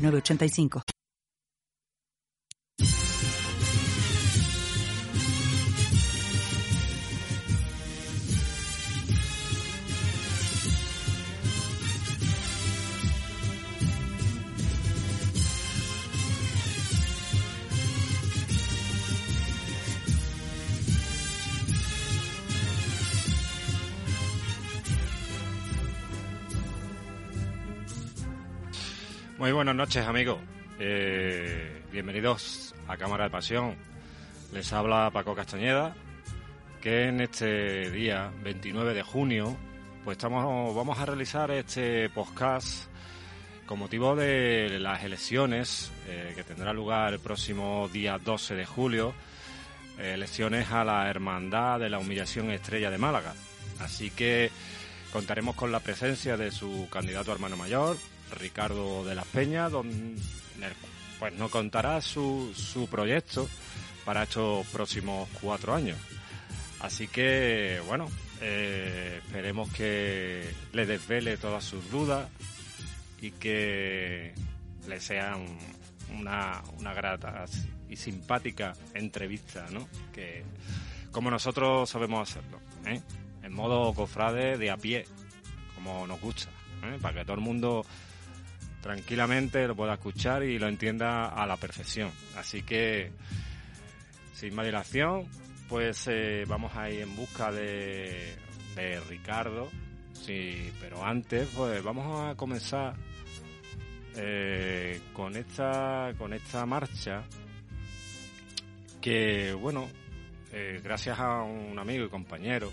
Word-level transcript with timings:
985. 0.00 0.99
Muy 29.40 29.52
buenas 29.52 29.74
noches, 29.74 30.06
amigos. 30.06 30.38
Eh, 30.78 31.82
bienvenidos 31.90 32.74
a 32.86 32.98
Cámara 32.98 33.24
de 33.24 33.30
Pasión. 33.30 33.74
Les 34.52 34.70
habla 34.74 35.10
Paco 35.14 35.34
Castañeda, 35.34 35.96
que 36.82 37.04
en 37.04 37.22
este 37.22 37.90
día 37.90 38.30
29 38.44 38.92
de 38.92 39.02
junio, 39.02 39.56
pues 40.04 40.18
estamos, 40.18 40.74
vamos 40.74 40.98
a 40.98 41.06
realizar 41.06 41.50
este 41.52 42.10
podcast 42.10 42.90
con 43.64 43.78
motivo 43.78 44.14
de 44.14 44.78
las 44.78 45.04
elecciones 45.04 45.90
eh, 46.06 46.34
que 46.36 46.44
tendrá 46.44 46.74
lugar 46.74 47.14
el 47.14 47.20
próximo 47.20 47.88
día 47.90 48.18
12 48.18 48.54
de 48.54 48.66
julio, 48.66 49.14
elecciones 49.98 50.70
a 50.70 50.84
la 50.84 51.08
Hermandad 51.08 51.80
de 51.80 51.88
la 51.88 51.98
Humillación 51.98 52.50
Estrella 52.50 52.90
de 52.90 52.98
Málaga. 52.98 53.32
Así 53.78 54.10
que 54.10 54.50
contaremos 55.14 55.56
con 55.56 55.72
la 55.72 55.80
presencia 55.80 56.36
de 56.36 56.50
su 56.50 56.88
candidato 56.90 57.32
hermano 57.32 57.56
mayor, 57.56 57.96
Ricardo 58.38 59.04
de 59.04 59.14
las 59.14 59.26
Peñas, 59.26 59.72
donde 59.72 60.16
pues 61.18 61.34
nos 61.34 61.50
contará 61.50 62.00
su, 62.00 62.52
su 62.54 62.88
proyecto 62.88 63.48
para 64.04 64.22
estos 64.22 64.66
próximos 64.68 65.28
cuatro 65.40 65.74
años. 65.74 65.98
Así 66.80 67.08
que, 67.08 67.80
bueno, 67.86 68.08
eh, 68.40 69.20
esperemos 69.22 69.70
que 69.72 70.50
le 70.72 70.86
desvele 70.86 71.36
todas 71.36 71.62
sus 71.62 71.90
dudas 71.90 72.28
y 73.20 73.32
que 73.32 74.34
le 74.88 75.00
sean 75.00 75.46
una, 76.18 76.62
una 76.78 76.94
grata 76.94 77.44
y 77.88 77.96
simpática 77.96 78.72
entrevista, 78.94 79.66
¿no? 79.70 79.86
Que 80.12 80.42
como 81.12 81.30
nosotros 81.30 81.90
sabemos 81.90 82.30
hacerlo, 82.30 82.60
¿eh? 82.86 83.00
en 83.42 83.52
modo 83.52 83.92
cofrade 83.92 84.56
de 84.56 84.70
a 84.70 84.76
pie, 84.76 85.04
como 85.74 86.06
nos 86.06 86.20
gusta, 86.20 86.50
¿eh? 86.84 86.98
para 87.00 87.18
que 87.18 87.24
todo 87.24 87.34
el 87.34 87.42
mundo 87.42 87.84
tranquilamente 88.80 89.66
lo 89.66 89.76
pueda 89.76 89.94
escuchar 89.94 90.42
y 90.42 90.58
lo 90.58 90.68
entienda 90.68 91.26
a 91.28 91.46
la 91.46 91.56
perfección. 91.56 92.10
Así 92.36 92.62
que, 92.62 93.12
sin 94.34 94.54
más 94.54 94.66
dilación, 94.66 95.28
pues 95.68 96.06
eh, 96.08 96.44
vamos 96.48 96.74
a 96.76 96.90
ir 96.90 97.02
en 97.02 97.14
busca 97.16 97.52
de, 97.52 98.34
Ricardo. 99.08 99.70
Sí, 100.12 100.72
pero 100.80 101.04
antes, 101.04 101.48
pues 101.56 101.82
vamos 101.82 102.28
a 102.28 102.34
comenzar 102.34 102.94
eh, 104.16 105.00
con 105.12 105.36
esta 105.36 106.12
con 106.18 106.32
esta 106.32 106.66
marcha 106.66 107.24
que, 109.00 109.52
bueno, 109.52 109.88
eh, 110.52 110.80
gracias 110.82 111.18
a 111.18 111.42
un 111.42 111.78
amigo 111.78 112.04
y 112.04 112.08
compañero, 112.08 112.72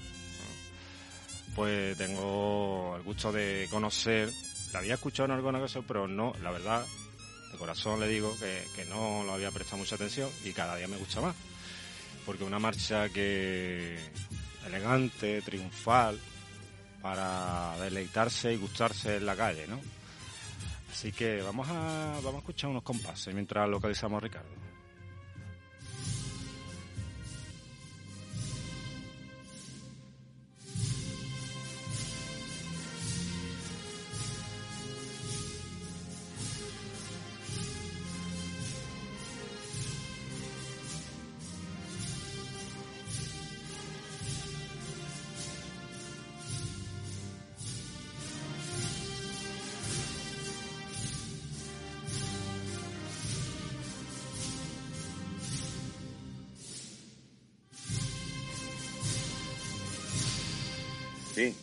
pues 1.55 1.97
tengo 1.97 2.95
el 2.97 3.03
gusto 3.03 3.31
de 3.31 3.67
conocer 3.69 4.29
la 4.73 4.79
había 4.79 4.95
escuchado 4.95 5.25
en 5.25 5.31
alguna 5.31 5.59
ocasión, 5.59 5.85
pero 5.87 6.07
no, 6.07 6.33
la 6.41 6.51
verdad, 6.51 6.85
de 7.51 7.57
corazón 7.57 7.99
le 7.99 8.07
digo 8.07 8.35
que, 8.39 8.63
que 8.75 8.85
no 8.85 9.23
lo 9.23 9.33
había 9.33 9.51
prestado 9.51 9.77
mucha 9.77 9.95
atención 9.95 10.29
y 10.43 10.51
cada 10.51 10.75
día 10.75 10.87
me 10.87 10.97
gusta 10.97 11.21
más. 11.21 11.35
Porque 12.25 12.43
una 12.43 12.59
marcha 12.59 13.09
que 13.09 13.97
elegante, 14.65 15.41
triunfal, 15.41 16.19
para 17.01 17.77
deleitarse 17.79 18.53
y 18.53 18.57
gustarse 18.57 19.17
en 19.17 19.25
la 19.25 19.35
calle, 19.35 19.65
¿no? 19.67 19.79
Así 20.91 21.11
que 21.11 21.41
vamos 21.41 21.67
a, 21.69 22.19
vamos 22.23 22.35
a 22.35 22.37
escuchar 22.39 22.69
unos 22.69 22.83
compases 22.83 23.33
mientras 23.33 23.69
localizamos 23.69 24.17
a 24.17 24.25
Ricardo. 24.25 24.66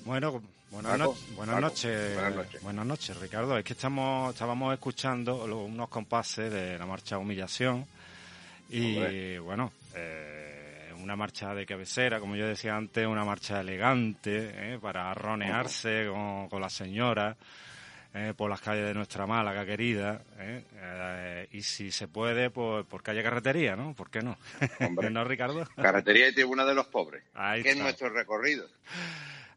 Bueno, 0.05 0.43
buenas, 0.71 0.99
buenas, 1.35 1.61
noches, 1.63 2.15
buenas, 2.63 2.85
noches. 2.85 3.19
Ricardo. 3.19 3.57
Es 3.57 3.65
que 3.65 3.73
estamos, 3.73 4.35
estábamos 4.35 4.75
escuchando 4.75 5.45
unos 5.45 5.89
compases 5.89 6.53
de 6.53 6.79
la 6.79 6.85
marcha 6.85 7.17
Humillación 7.17 7.87
y 8.69 9.39
bueno, 9.39 9.73
eh, 9.95 10.93
una 11.01 11.17
marcha 11.17 11.55
de 11.55 11.65
cabecera, 11.65 12.21
como 12.21 12.37
yo 12.37 12.47
decía 12.47 12.77
antes, 12.77 13.07
una 13.07 13.25
marcha 13.25 13.63
elegante 13.63 14.75
eh, 14.75 14.79
para 14.79 15.15
ronearse 15.15 16.07
con, 16.13 16.51
con 16.51 16.61
la 16.61 16.69
señora. 16.69 17.35
Eh, 18.17 18.33
por 18.37 18.49
las 18.49 18.61
calles 18.61 18.87
de 18.87 18.95
nuestra 18.95 19.27
Málaga 19.27 19.67
querida, 19.67 20.23
y 21.51 21.63
si 21.63 21.91
se 21.91 22.07
puede, 22.07 22.49
pues 22.49 22.87
por 22.87 23.03
calle 23.03 23.25
Carretería, 23.25 23.75
¿no? 23.75 23.93
¿Por 23.93 24.09
qué 24.09 24.23
no? 24.23 24.39
Hombre, 24.81 25.11
¿No, 25.11 25.25
Ricardo? 25.25 25.69
Carretería 25.75 26.29
y 26.29 26.33
Tribuna 26.33 26.65
de 26.65 26.77
los 26.77 26.87
Pobres, 26.87 27.25
que 27.61 27.71
es 27.71 27.77
nuestro 27.77 28.11
recorrido. 28.11 28.69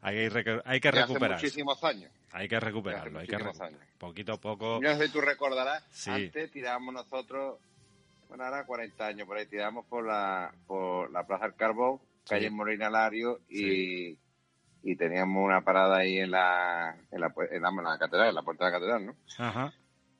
Hay, 0.00 0.30
hay 0.64 0.80
que 0.80 0.90
recuperar. 0.90 1.32
Hace 1.36 1.46
muchísimos 1.46 1.82
años. 1.84 2.10
Hay 2.32 2.48
que 2.48 2.60
recuperarlo. 2.60 3.18
Hay 3.18 3.26
que 3.26 3.36
años. 3.36 3.80
Poquito 3.98 4.34
a 4.34 4.40
poco. 4.40 4.78
No 4.82 4.96
sé 4.96 5.06
si 5.06 5.12
tú 5.12 5.20
recordarás, 5.20 5.82
antes 6.08 6.50
tirábamos 6.52 6.94
nosotros, 6.94 7.58
bueno, 8.28 8.44
ahora 8.44 8.64
40 8.64 9.06
años 9.06 9.26
por 9.26 9.38
ahí, 9.38 9.46
tirábamos 9.46 9.86
por 9.86 10.06
la, 10.06 10.52
por 10.66 11.10
la 11.10 11.26
Plaza 11.26 11.46
del 11.46 11.56
Carbón, 11.56 12.00
calle 12.28 12.50
Morena 12.50 12.90
Lario 12.90 13.40
y, 13.48 14.18
y 14.82 14.96
teníamos 14.96 15.44
una 15.44 15.62
parada 15.62 15.98
ahí 15.98 16.18
en 16.18 16.30
la, 16.30 16.96
en 17.10 17.20
la, 17.20 17.32
en 17.50 17.62
la, 17.62 17.98
catedral, 17.98 18.28
en 18.28 18.34
la 18.34 18.42
puerta 18.42 18.66
de 18.66 18.70
la 18.70 18.78
catedral, 18.78 19.06
¿no? 19.06 19.16
Ajá. 19.38 19.72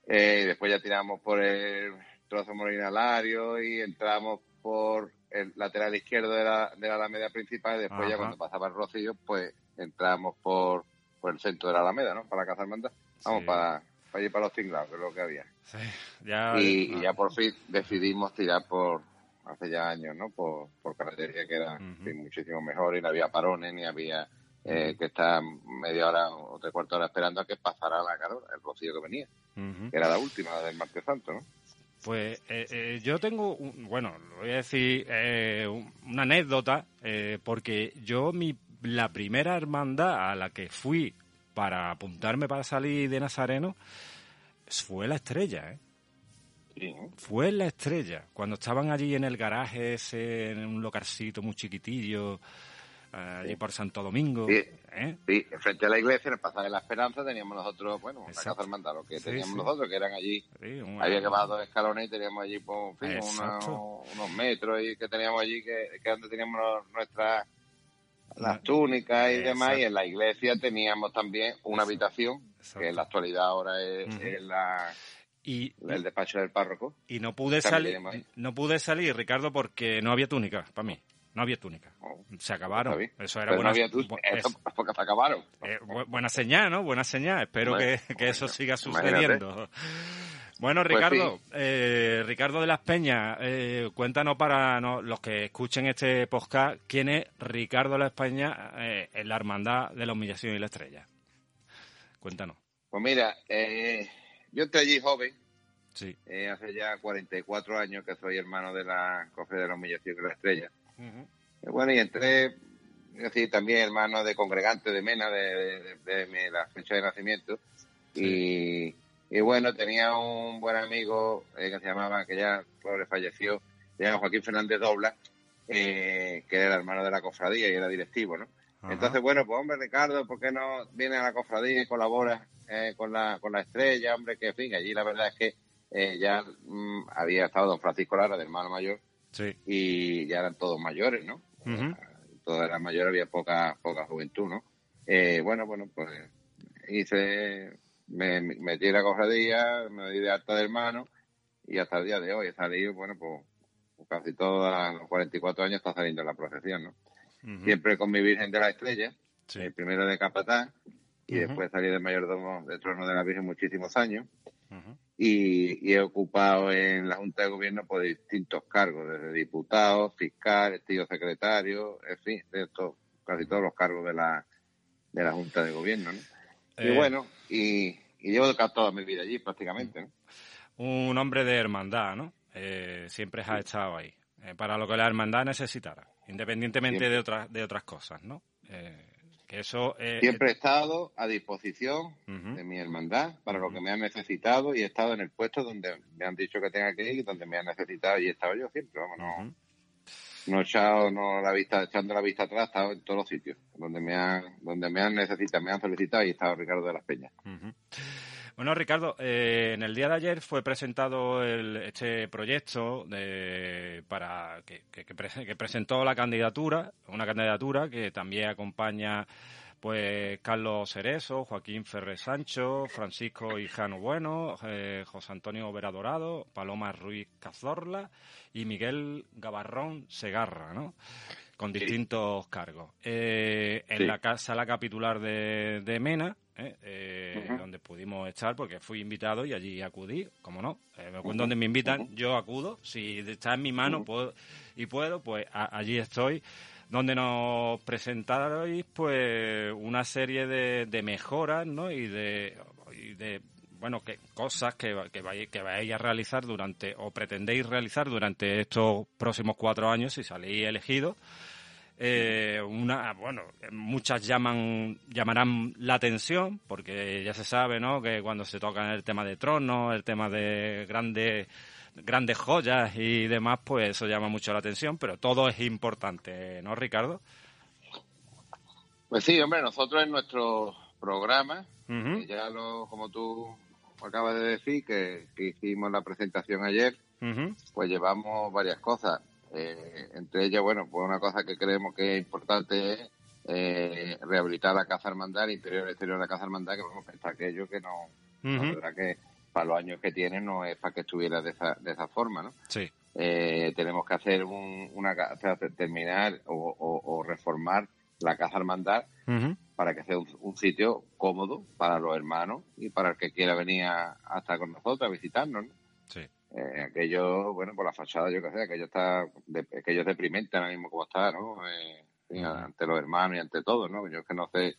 Eh, 0.07 0.45
después 0.47 0.73
ya 0.73 0.81
tiramos 0.81 1.21
por 1.21 1.43
el 1.43 1.93
trozo 2.29 2.55
Morena 2.55 2.91
Lario 2.91 3.63
y 3.63 3.83
entramos 3.83 4.41
por 4.63 5.13
el 5.31 5.53
lateral 5.57 5.95
izquierdo 5.95 6.33
de 6.33 6.45
la, 6.45 6.73
de 6.77 6.89
la 6.89 6.95
Alameda 6.95 7.29
principal 7.29 7.79
y 7.79 7.83
después 7.83 8.09
ya 8.09 8.17
cuando 8.17 8.39
pasaba 8.39 8.69
el 8.69 8.75
Rocío, 8.75 9.15
pues 9.27 9.53
entramos 9.79 10.37
por, 10.43 10.85
por 11.21 11.33
el 11.33 11.41
centro 11.41 11.69
de 11.69 11.75
la 11.75 11.81
Alameda, 11.81 12.15
¿no? 12.15 12.25
Para 12.25 12.43
la 12.43 12.47
Casa 12.47 12.63
Hermandad. 12.63 12.93
Vamos, 13.25 13.45
para, 13.45 13.83
para 14.13 14.25
ir 14.25 14.33
para 14.33 14.45
los 14.47 14.53
tinglados, 14.53 14.89
que 14.89 14.95
es 14.95 15.01
lo 15.01 15.13
que 15.13 15.21
había. 15.21 15.45
Sí, 15.65 15.79
ya, 16.25 16.55
y, 16.59 17.01
ya 17.01 17.13
por 17.13 17.33
fin 17.35 17.53
decidimos 17.69 18.33
tirar 18.35 18.67
por, 18.67 19.03
hace 19.45 19.71
ya 19.71 19.91
años, 19.91 20.17
¿no? 20.17 20.31
Por, 20.31 20.69
por 20.83 20.97
carretería 20.97 21.47
que 21.47 21.57
era 21.57 21.79
muchísimo 21.79 22.61
mejor 22.61 22.97
y 22.97 23.03
no 23.03 23.09
había 23.09 23.29
parones 23.29 23.75
ni 23.75 23.85
había 23.85 24.29
eh, 24.65 24.95
que 24.99 25.07
estar 25.07 25.43
media 25.83 26.09
hora 26.09 26.31
o 26.31 26.59
tres 26.59 26.73
cuartos 26.73 26.91
de 26.91 26.97
hora 26.97 27.07
esperando 27.07 27.41
a 27.41 27.47
que 27.47 27.57
pasara 27.57 28.03
la 28.03 28.17
carrera, 28.19 28.41
el 28.55 28.63
rocío 28.63 28.95
que 28.95 29.01
venía, 29.01 29.27
que 29.91 29.97
era 29.97 30.09
la 30.09 30.19
última, 30.19 30.51
la 30.51 30.63
del 30.63 30.77
martes 30.77 31.05
santo, 31.05 31.33
¿no? 31.33 31.45
Pues 32.05 32.41
eh, 32.49 32.67
eh, 32.71 33.01
yo 33.03 33.19
tengo, 33.19 33.57
un, 33.57 33.89
bueno, 33.89 34.15
voy 34.39 34.51
a 34.51 34.57
decir 34.57 35.05
eh, 35.09 35.67
una 36.07 36.23
anécdota, 36.23 36.87
eh, 37.03 37.39
porque 37.43 37.93
yo 38.05 38.33
mi 38.33 38.57
la 38.83 39.13
primera 39.13 39.57
hermandad 39.57 40.31
a 40.31 40.35
la 40.35 40.51
que 40.51 40.69
fui 40.69 41.15
para 41.55 41.91
apuntarme 41.91 42.47
para 42.47 42.63
salir 42.63 43.11
de 43.11 43.21
Nazareno 43.21 43.77
fue 44.67 45.09
la 45.09 45.17
estrella, 45.17 45.73
¿eh? 45.73 45.79
fue 47.17 47.51
la 47.51 47.67
estrella. 47.67 48.27
Cuando 48.33 48.55
estaban 48.55 48.91
allí 48.91 49.15
en 49.15 49.25
el 49.25 49.37
garaje 49.37 49.95
ese, 49.95 50.53
en 50.53 50.67
un 50.67 50.83
localcito 50.83 51.43
muy 51.43 51.55
chiquitillo, 51.55 52.39
allí 53.13 53.57
por 53.57 53.73
Santo 53.73 54.03
Domingo. 54.03 54.47
Sí, 54.47 54.63
¿eh? 54.93 55.17
frente 55.59 55.87
a 55.87 55.89
la 55.89 55.99
iglesia, 55.99 56.29
en 56.29 56.35
el 56.35 56.41
pasaje 56.41 56.65
de 56.65 56.71
la 56.71 56.79
Esperanza, 56.79 57.25
teníamos 57.25 57.57
nosotros, 57.57 58.01
bueno, 58.01 58.21
la 58.21 58.33
casa 58.33 58.55
hermandad, 58.57 58.95
lo 58.95 59.05
que 59.05 59.19
teníamos 59.19 59.57
nosotros, 59.57 59.89
que 59.89 59.97
eran 59.97 60.13
allí, 60.13 60.45
había 61.01 61.21
que 61.21 61.29
bajar 61.29 61.49
dos 61.49 61.63
escalones 61.63 62.07
y 62.07 62.11
teníamos 62.11 62.45
allí, 62.45 62.59
pues, 62.61 62.97
unos, 63.01 64.31
metros 64.37 64.81
y 64.83 64.97
que 64.97 65.09
teníamos 65.09 65.43
allí, 65.43 65.63
que, 65.63 65.99
que 66.03 66.11
donde 66.11 66.29
teníamos 66.29 66.61
nuestras 66.93 67.47
las 68.37 68.63
túnicas 68.63 69.33
y 69.33 69.39
demás, 69.39 69.79
y 69.79 69.83
en 69.83 69.95
la 69.95 70.05
iglesia 70.05 70.55
teníamos 70.61 71.13
también 71.13 71.55
una 71.65 71.83
habitación, 71.83 72.43
que 72.79 72.89
en 72.89 72.97
la 72.97 73.03
actualidad 73.03 73.47
ahora 73.47 73.83
es, 73.83 74.43
la... 74.43 74.93
Y, 75.43 75.73
el 75.89 76.03
despacho 76.03 76.39
del 76.41 76.51
párroco. 76.51 76.95
Y 77.07 77.21
no 77.21 77.35
pude 77.35 77.63
salir, 77.63 77.99
no 78.37 78.55
pude 78.55 78.79
salir, 78.79 79.17
Ricardo, 79.17 79.51
porque 79.51 80.03
no 80.03 80.13
había 80.13 80.27
túnica 80.27 80.67
para 80.75 80.87
mí. 80.87 81.01
No 81.35 81.43
había 81.43 81.57
túnica. 81.57 81.93
Oh, 82.01 82.25
se 82.41 82.53
acabaron. 82.53 83.01
Eso 83.17 83.41
era 83.41 83.55
buena, 83.55 83.73
porque 84.75 84.93
se 84.93 85.01
acabaron. 85.03 85.45
Eh, 85.63 85.79
buena 86.09 86.29
señal, 86.29 86.69
¿no? 86.69 86.83
Buena 86.83 87.05
señal. 87.05 87.43
Espero 87.43 87.77
que, 87.77 88.01
eso 88.19 88.49
siga 88.49 88.77
sucediendo. 88.77 89.71
Bueno, 90.59 90.83
pues 90.83 90.95
Ricardo, 90.95 91.41
eh, 91.53 92.25
Ricardo 92.27 92.61
de 92.61 92.67
las 92.67 92.81
Peñas, 92.81 93.39
eh, 93.41 93.89
cuéntanos 93.95 94.37
para 94.37 94.81
los 94.81 95.21
que 95.21 95.45
escuchen 95.45 95.87
este 95.87 96.27
podcast, 96.27 96.81
¿quién 96.89 97.09
es 97.09 97.27
Ricardo 97.39 97.93
de 97.93 97.99
las 98.01 98.13
Peñas 98.13 98.57
en 98.77 99.29
la 99.29 99.37
Hermandad 99.37 99.91
de 99.91 100.05
la 100.05 100.15
Humillación 100.15 100.57
y 100.57 100.59
la 100.59 100.67
Estrella? 100.67 101.07
Cuéntanos. 102.19 102.57
Pues 102.91 103.03
mira, 103.03 103.37
yo 104.51 104.65
entré 104.65 104.81
allí 104.81 104.99
joven, 104.99 105.33
sí. 105.95 106.17
hace 106.51 106.75
ya 106.75 106.99
44 106.99 107.79
años 107.79 108.05
que 108.05 108.17
soy 108.17 108.39
hermano 108.39 108.75
de 108.75 108.83
la 108.83 109.29
Cofre 109.35 109.61
de 109.61 109.69
la 109.69 109.75
Humillación 109.75 110.17
y 110.19 110.23
la 110.23 110.33
Estrella. 110.33 110.71
Bueno, 111.63 111.93
y 111.93 111.99
entré, 111.99 112.57
decir, 113.13 113.49
también 113.49 113.79
hermano 113.79 114.25
de 114.25 114.35
congregante 114.35 114.91
de 114.91 115.03
Mena, 115.03 115.31
de, 115.31 116.51
la 116.51 116.67
fecha 116.67 116.97
de 116.97 117.03
nacimiento. 117.03 117.61
Y, 118.15 118.95
bueno, 119.43 119.75
tenía 119.75 120.17
un 120.17 120.61
buen 120.61 120.77
amigo 120.77 121.45
eh, 121.57 121.71
que 121.71 121.81
se 121.81 121.87
llamaba, 121.87 122.25
que 122.25 122.37
ya 122.37 122.65
pobre 122.83 123.07
falleció, 123.07 123.61
se 123.97 124.05
llama 124.05 124.19
Joaquín 124.19 124.43
Fernández 124.43 124.81
Dobla, 124.81 125.15
eh, 125.69 126.45
que 126.49 126.57
era 126.57 126.77
hermano 126.77 127.05
de 127.05 127.11
la 127.11 127.21
cofradía 127.21 127.69
y 127.69 127.75
era 127.75 127.89
directivo, 127.89 128.37
¿no? 128.37 128.47
Entonces, 128.89 129.21
bueno, 129.21 129.45
pues 129.45 129.59
hombre, 129.59 129.77
Ricardo, 129.77 130.25
¿por 130.25 130.39
qué 130.39 130.53
no 130.53 130.87
viene 130.93 131.17
a 131.17 131.23
la 131.23 131.33
cofradía 131.33 131.83
y 131.83 131.87
colabora 131.87 132.47
eh, 132.69 132.95
con, 132.97 133.13
la, 133.13 133.39
con 133.41 133.53
la 133.53 133.63
estrella? 133.63 134.15
Hombre, 134.15 134.39
que 134.39 134.49
en 134.49 134.55
fin, 134.55 134.75
allí 134.75 134.95
la 134.95 135.03
verdad 135.03 135.29
es 135.29 135.35
que 135.35 136.19
ya 136.19 136.43
mm, 136.43 137.09
había 137.11 137.47
estado 137.47 137.67
don 137.67 137.81
Francisco 137.81 138.17
Lara, 138.17 138.37
de 138.37 138.45
hermano 138.45 138.71
mayor, 138.71 139.01
y 139.67 140.27
ya 140.27 140.39
eran 140.39 140.55
todos 140.55 140.81
mayores, 140.81 141.25
¿no? 141.25 141.43
Todos 142.45 142.65
eran 142.65 142.83
mayores, 142.83 143.09
había 143.09 143.27
poca, 143.27 143.77
poca 143.83 144.07
juventud, 144.07 144.49
¿no? 144.49 144.63
Eh, 145.11 145.41
bueno, 145.41 145.67
bueno, 145.67 145.89
pues 145.95 146.11
hice, 146.87 147.79
me, 148.09 148.41
metí 148.41 148.87
en 148.87 148.95
la 148.95 149.03
cofradía, 149.03 149.89
me 149.91 150.11
di 150.11 150.21
de 150.21 150.31
alta 150.31 150.55
de 150.55 150.63
hermano 150.63 151.09
y 151.67 151.79
hasta 151.79 151.99
el 151.99 152.07
día 152.07 152.21
de 152.21 152.33
hoy 152.33 152.49
he 152.49 152.53
salido, 152.53 152.95
bueno, 152.95 153.15
pues, 153.19 153.43
casi 154.09 154.33
todos 154.33 154.65
a 154.73 154.93
los 154.93 155.09
44 155.09 155.65
años 155.65 155.77
está 155.77 155.93
saliendo 155.93 156.25
la 156.25 156.35
procesión, 156.35 156.85
¿no? 156.85 156.95
Siempre 157.63 157.97
con 157.97 158.11
mi 158.11 158.21
Virgen 158.21 158.51
de 158.51 158.59
la 158.59 158.71
Estrella, 158.71 159.13
el 159.55 159.73
primero 159.73 160.07
de 160.07 160.19
Capatán, 160.19 160.73
y 161.27 161.37
después 161.37 161.71
salí 161.71 161.89
de 161.89 161.99
mayordomo 161.99 162.65
del 162.67 162.81
trono 162.81 163.07
de 163.07 163.15
la 163.15 163.23
Virgen 163.23 163.45
muchísimos 163.45 163.97
años 163.97 164.27
y, 165.17 165.93
he 165.93 166.01
ocupado 166.01 166.73
en 166.73 167.09
la 167.09 167.17
Junta 167.17 167.43
de 167.43 167.49
Gobierno 167.49 167.87
por 167.87 168.03
distintos 168.03 168.65
cargos, 168.65 169.09
desde 169.09 169.33
diputado, 169.33 170.11
fiscal, 170.11 170.75
estilo 170.75 171.07
secretario, 171.07 171.99
en 172.09 172.19
fin, 172.19 172.43
de 172.53 172.69
casi 173.25 173.47
todos 173.47 173.63
los 173.63 173.75
cargos 173.75 174.05
de 174.07 174.15
la, 174.15 174.47
de 175.13 175.25
la 175.25 175.33
Junta 175.33 175.65
de 175.65 175.73
Gobierno. 175.73 176.13
¿no? 176.13 176.19
Y 176.79 176.89
eh, 176.89 176.95
bueno, 176.95 177.27
y, 177.49 177.89
y 178.21 178.33
llevo 178.33 178.55
toda 178.55 178.93
mi 178.93 179.05
vida 179.05 179.23
allí 179.23 179.39
prácticamente. 179.39 180.03
¿no? 180.03 180.11
Un 180.77 181.19
hombre 181.19 181.45
de 181.45 181.57
hermandad, 181.57 182.17
¿no? 182.17 182.33
Eh, 182.55 183.07
siempre 183.09 183.43
ha 183.47 183.59
estado 183.59 183.97
ahí, 183.97 184.13
eh, 184.43 184.55
para 184.57 184.77
lo 184.79 184.87
que 184.87 184.97
la 184.97 185.07
hermandad 185.07 185.45
necesitara, 185.45 186.07
independientemente 186.29 187.09
de 187.09 187.19
otras, 187.19 187.53
de 187.53 187.63
otras 187.63 187.85
cosas, 187.85 188.23
¿no? 188.23 188.43
eso, 189.49 189.97
eh, 189.99 190.19
Siempre 190.21 190.51
he 190.51 190.53
estado 190.53 191.13
a 191.17 191.27
disposición 191.27 192.15
de 192.27 192.65
mi 192.65 192.79
hermandad 192.79 193.35
para 193.45 193.59
lo 193.59 193.71
que 193.71 193.81
me 193.81 193.91
han 193.91 194.01
necesitado 194.01 194.75
y 194.75 194.83
he 194.83 194.87
estado 194.87 195.15
en 195.15 195.21
el 195.21 195.31
puesto 195.31 195.63
donde 195.63 195.97
me 196.17 196.27
han 196.27 196.37
dicho 196.37 196.61
que 196.61 196.71
tenga 196.71 196.95
que 196.95 197.11
ir 197.11 197.21
y 197.21 197.23
donde 197.23 197.47
me 197.47 197.57
han 197.57 197.65
necesitado 197.65 198.19
y 198.19 198.27
he 198.27 198.31
estado 198.31 198.55
yo 198.57 198.69
siempre, 198.69 199.01
vamos, 199.01 199.19
no, 199.19 199.55
no 200.49 200.61
echado 200.61 201.11
no 201.11 201.41
la 201.41 201.53
vista, 201.53 201.83
echando 201.83 202.15
la 202.15 202.21
vista 202.21 202.45
atrás, 202.45 202.63
he 202.63 202.65
estado 202.65 202.93
en 202.93 203.01
todos 203.03 203.19
los 203.19 203.29
sitios 203.29 203.57
donde 203.77 204.01
me 204.01 204.15
han, 204.15 204.43
donde 204.61 204.91
me 204.91 205.01
han 205.01 205.15
necesitado, 205.15 205.65
me 205.65 205.73
han 205.73 205.81
solicitado 205.81 206.25
y 206.25 206.29
he 206.29 206.31
estado 206.31 206.55
Ricardo 206.55 206.87
de 206.87 206.93
las 206.93 207.05
Peñas. 207.05 207.33
Bueno, 208.59 208.75
Ricardo, 208.75 209.15
eh, 209.21 209.75
en 209.75 209.85
el 209.85 209.95
día 209.95 210.09
de 210.09 210.15
ayer 210.15 210.41
fue 210.41 210.65
presentado 210.65 211.45
este 211.45 212.27
proyecto 212.27 213.05
de, 213.05 214.03
para 214.09 214.63
que, 214.67 214.83
que, 214.91 215.55
presentó 215.55 216.05
la 216.05 216.17
candidatura, 216.17 216.91
una 217.07 217.25
candidatura 217.25 217.89
que 217.89 218.11
también 218.11 218.49
acompaña 218.49 219.29
pues 219.81 220.41
Carlos 220.41 220.91
Cerezo, 220.91 221.45
Joaquín 221.45 221.85
Ferrer 221.85 222.19
Sancho, 222.19 222.87
Francisco 222.87 223.59
Hijano 223.59 223.99
Bueno, 223.99 224.57
eh, 224.65 225.05
José 225.07 225.33
Antonio 225.33 225.73
Vera 225.73 225.91
Dorado, 225.91 226.47
Paloma 226.53 226.93
Ruiz 226.93 227.29
Cazorla 227.39 228.11
y 228.53 228.65
Miguel 228.65 229.27
Gabarrón 229.33 230.07
Segarra, 230.09 230.73
¿no? 230.73 230.95
Con 231.57 231.73
distintos 231.73 232.47
cargos. 232.49 232.93
Eh, 233.03 233.85
en 233.89 234.07
la 234.07 234.21
sala 234.39 234.65
capitular 234.65 235.19
de 235.19 235.99
Mena, 236.01 236.37
¿eh? 236.59 236.77
eh 236.83 237.47
donde 237.59 237.79
pudimos 237.79 238.29
estar, 238.29 238.55
porque 238.55 238.81
fui 238.81 239.01
invitado 239.01 239.47
y 239.47 239.55
allí 239.55 239.81
acudí, 239.81 240.29
como 240.43 240.61
no. 240.61 240.81
Eh, 240.99 241.13
donde 241.35 241.57
me 241.57 241.67
invitan, 241.67 242.15
yo 242.15 242.37
acudo. 242.37 242.79
Si 242.83 243.19
está 243.21 243.55
en 243.55 243.63
mi 243.63 243.73
mano 243.73 244.05
puedo, 244.05 244.35
y 244.77 244.87
puedo, 244.87 245.23
pues 245.23 245.47
allí 245.53 245.99
estoy. 245.99 246.43
Donde 246.89 247.15
nos 247.15 247.83
presentaréis 247.83 248.85
pues 248.93 249.73
una 249.77 250.05
serie 250.05 250.47
de, 250.47 251.03
mejoras, 251.03 251.67
¿no? 251.67 251.91
Y 251.91 252.07
de, 252.07 252.57
de 253.17 253.43
bueno, 253.79 254.01
que 254.01 254.19
cosas 254.35 254.75
que, 254.75 254.97
que, 255.13 255.23
vais, 255.23 255.49
que 255.49 255.63
vais 255.63 255.93
a 255.93 255.99
realizar 255.99 256.45
durante, 256.45 256.95
o 256.97 257.11
pretendéis 257.11 257.67
realizar 257.67 258.09
durante 258.09 258.61
estos 258.61 259.07
próximos 259.17 259.57
cuatro 259.57 259.91
años 259.91 260.15
si 260.15 260.25
salís 260.25 260.67
elegidos 260.67 261.17
eh, 262.01 262.61
una, 262.63 263.13
bueno, 263.15 263.43
muchas 263.73 264.25
llaman, 264.25 265.01
llamarán 265.09 265.75
la 265.79 265.95
atención, 265.95 266.61
porque 266.69 267.25
ya 267.25 267.35
se 267.35 267.43
sabe, 267.43 267.81
¿no? 267.81 268.01
Que 268.01 268.23
cuando 268.23 268.45
se 268.45 268.61
toca 268.61 268.95
el 268.95 269.03
tema 269.03 269.25
de 269.25 269.37
tronos, 269.37 269.95
el 269.95 270.05
tema 270.05 270.31
de 270.31 270.87
grandes, 270.89 271.49
grandes 272.05 272.39
joyas 272.39 272.97
y 272.97 273.27
demás, 273.27 273.61
pues 273.65 273.91
eso 273.91 274.07
llama 274.07 274.29
mucho 274.29 274.53
la 274.53 274.59
atención, 274.59 274.99
pero 274.99 275.17
todo 275.19 275.49
es 275.49 275.61
importante, 275.61 276.63
¿no, 276.63 276.75
Ricardo? 276.75 277.21
Pues 279.09 279.25
sí, 279.25 279.41
hombre, 279.41 279.63
nosotros 279.63 280.03
en 280.03 280.11
nuestro 280.11 280.75
programa, 281.01 281.65
ya 282.27 282.51
lo, 282.51 282.87
como 282.91 283.09
tú 283.09 283.49
acabas 284.03 284.35
de 284.35 284.41
decir, 284.41 284.85
que, 284.85 285.27
hicimos 285.39 285.91
la 285.91 286.03
presentación 286.03 286.65
ayer, 286.65 286.97
pues 287.73 287.89
llevamos 287.89 288.53
varias 288.53 288.79
cosas. 288.79 289.21
Eh, 289.55 290.09
entre 290.15 290.45
ellas, 290.45 290.63
bueno, 290.63 290.87
pues 290.91 291.09
una 291.09 291.19
cosa 291.19 291.43
que 291.45 291.57
creemos 291.57 291.95
que 291.95 292.17
es 292.17 292.23
importante 292.23 292.93
es 292.93 293.11
eh, 293.47 294.19
rehabilitar 294.21 294.75
la 294.75 294.85
Casa 294.85 295.09
Hermandad, 295.09 295.45
el 295.45 295.53
interior 295.53 295.89
y 295.89 295.93
exterior 295.93 296.19
de 296.19 296.25
la 296.25 296.29
Casa 296.29 296.45
Hermandad, 296.45 296.77
que 296.77 296.83
vamos, 296.83 297.09
está 297.09 297.31
aquello 297.31 297.67
que 297.67 297.81
no, 297.81 298.09
la 298.43 298.63
verdad 298.63 298.95
que 298.95 299.17
para 299.53 299.67
los 299.67 299.79
años 299.79 300.01
que 300.01 300.13
tiene 300.13 300.41
no 300.41 300.65
es 300.65 300.77
para 300.77 300.95
que 300.95 301.01
estuviera 301.01 301.43
de 301.43 301.51
esa, 301.51 301.77
de 301.81 301.93
esa 301.93 302.09
forma, 302.09 302.43
¿no? 302.43 302.55
Sí. 302.69 302.91
Eh, 303.15 303.73
tenemos 303.75 304.07
que 304.07 304.15
hacer 304.15 304.45
un, 304.45 304.91
una 304.95 305.17
terminar 305.77 306.41
o, 306.47 307.25
reformar 307.27 307.89
la 308.21 308.37
Casa 308.37 308.59
Hermandad 308.59 309.05
para 309.75 309.95
que 309.95 310.05
sea 310.05 310.19
un, 310.19 310.57
sitio 310.57 311.05
cómodo 311.17 311.65
para 311.77 311.99
los 311.99 312.17
hermanos 312.17 312.63
y 312.77 312.91
para 312.91 313.11
el 313.11 313.17
que 313.17 313.33
quiera 313.33 313.55
venir 313.55 313.85
a, 313.85 314.17
estar 314.37 314.59
con 314.59 314.73
nosotros, 314.73 315.03
a 315.03 315.13
visitarnos, 315.13 315.67
¿no? 315.67 315.73
Sí. 316.07 316.21
Eh, 316.51 316.83
aquello, 316.89 317.53
bueno, 317.53 317.75
por 317.75 317.85
la 317.85 317.93
fachada, 317.93 318.31
yo 318.31 318.41
qué 318.41 318.51
sé, 318.51 318.63
aquello 318.63 318.85
está, 318.85 319.27
de, 319.47 319.67
aquello 319.79 320.01
es 320.01 320.07
deprimente 320.07 320.57
ahora 320.57 320.71
mismo 320.71 320.89
como 320.89 321.05
está, 321.05 321.33
¿no? 321.33 321.59
Eh, 321.69 322.45
ante 322.45 322.87
los 322.87 322.99
hermanos 322.99 323.37
y 323.37 323.41
ante 323.41 323.63
todo, 323.63 323.89
¿no? 323.89 324.09
Yo 324.09 324.21
es 324.21 324.27
que 324.27 324.35
no 324.35 324.49
sé 324.53 324.77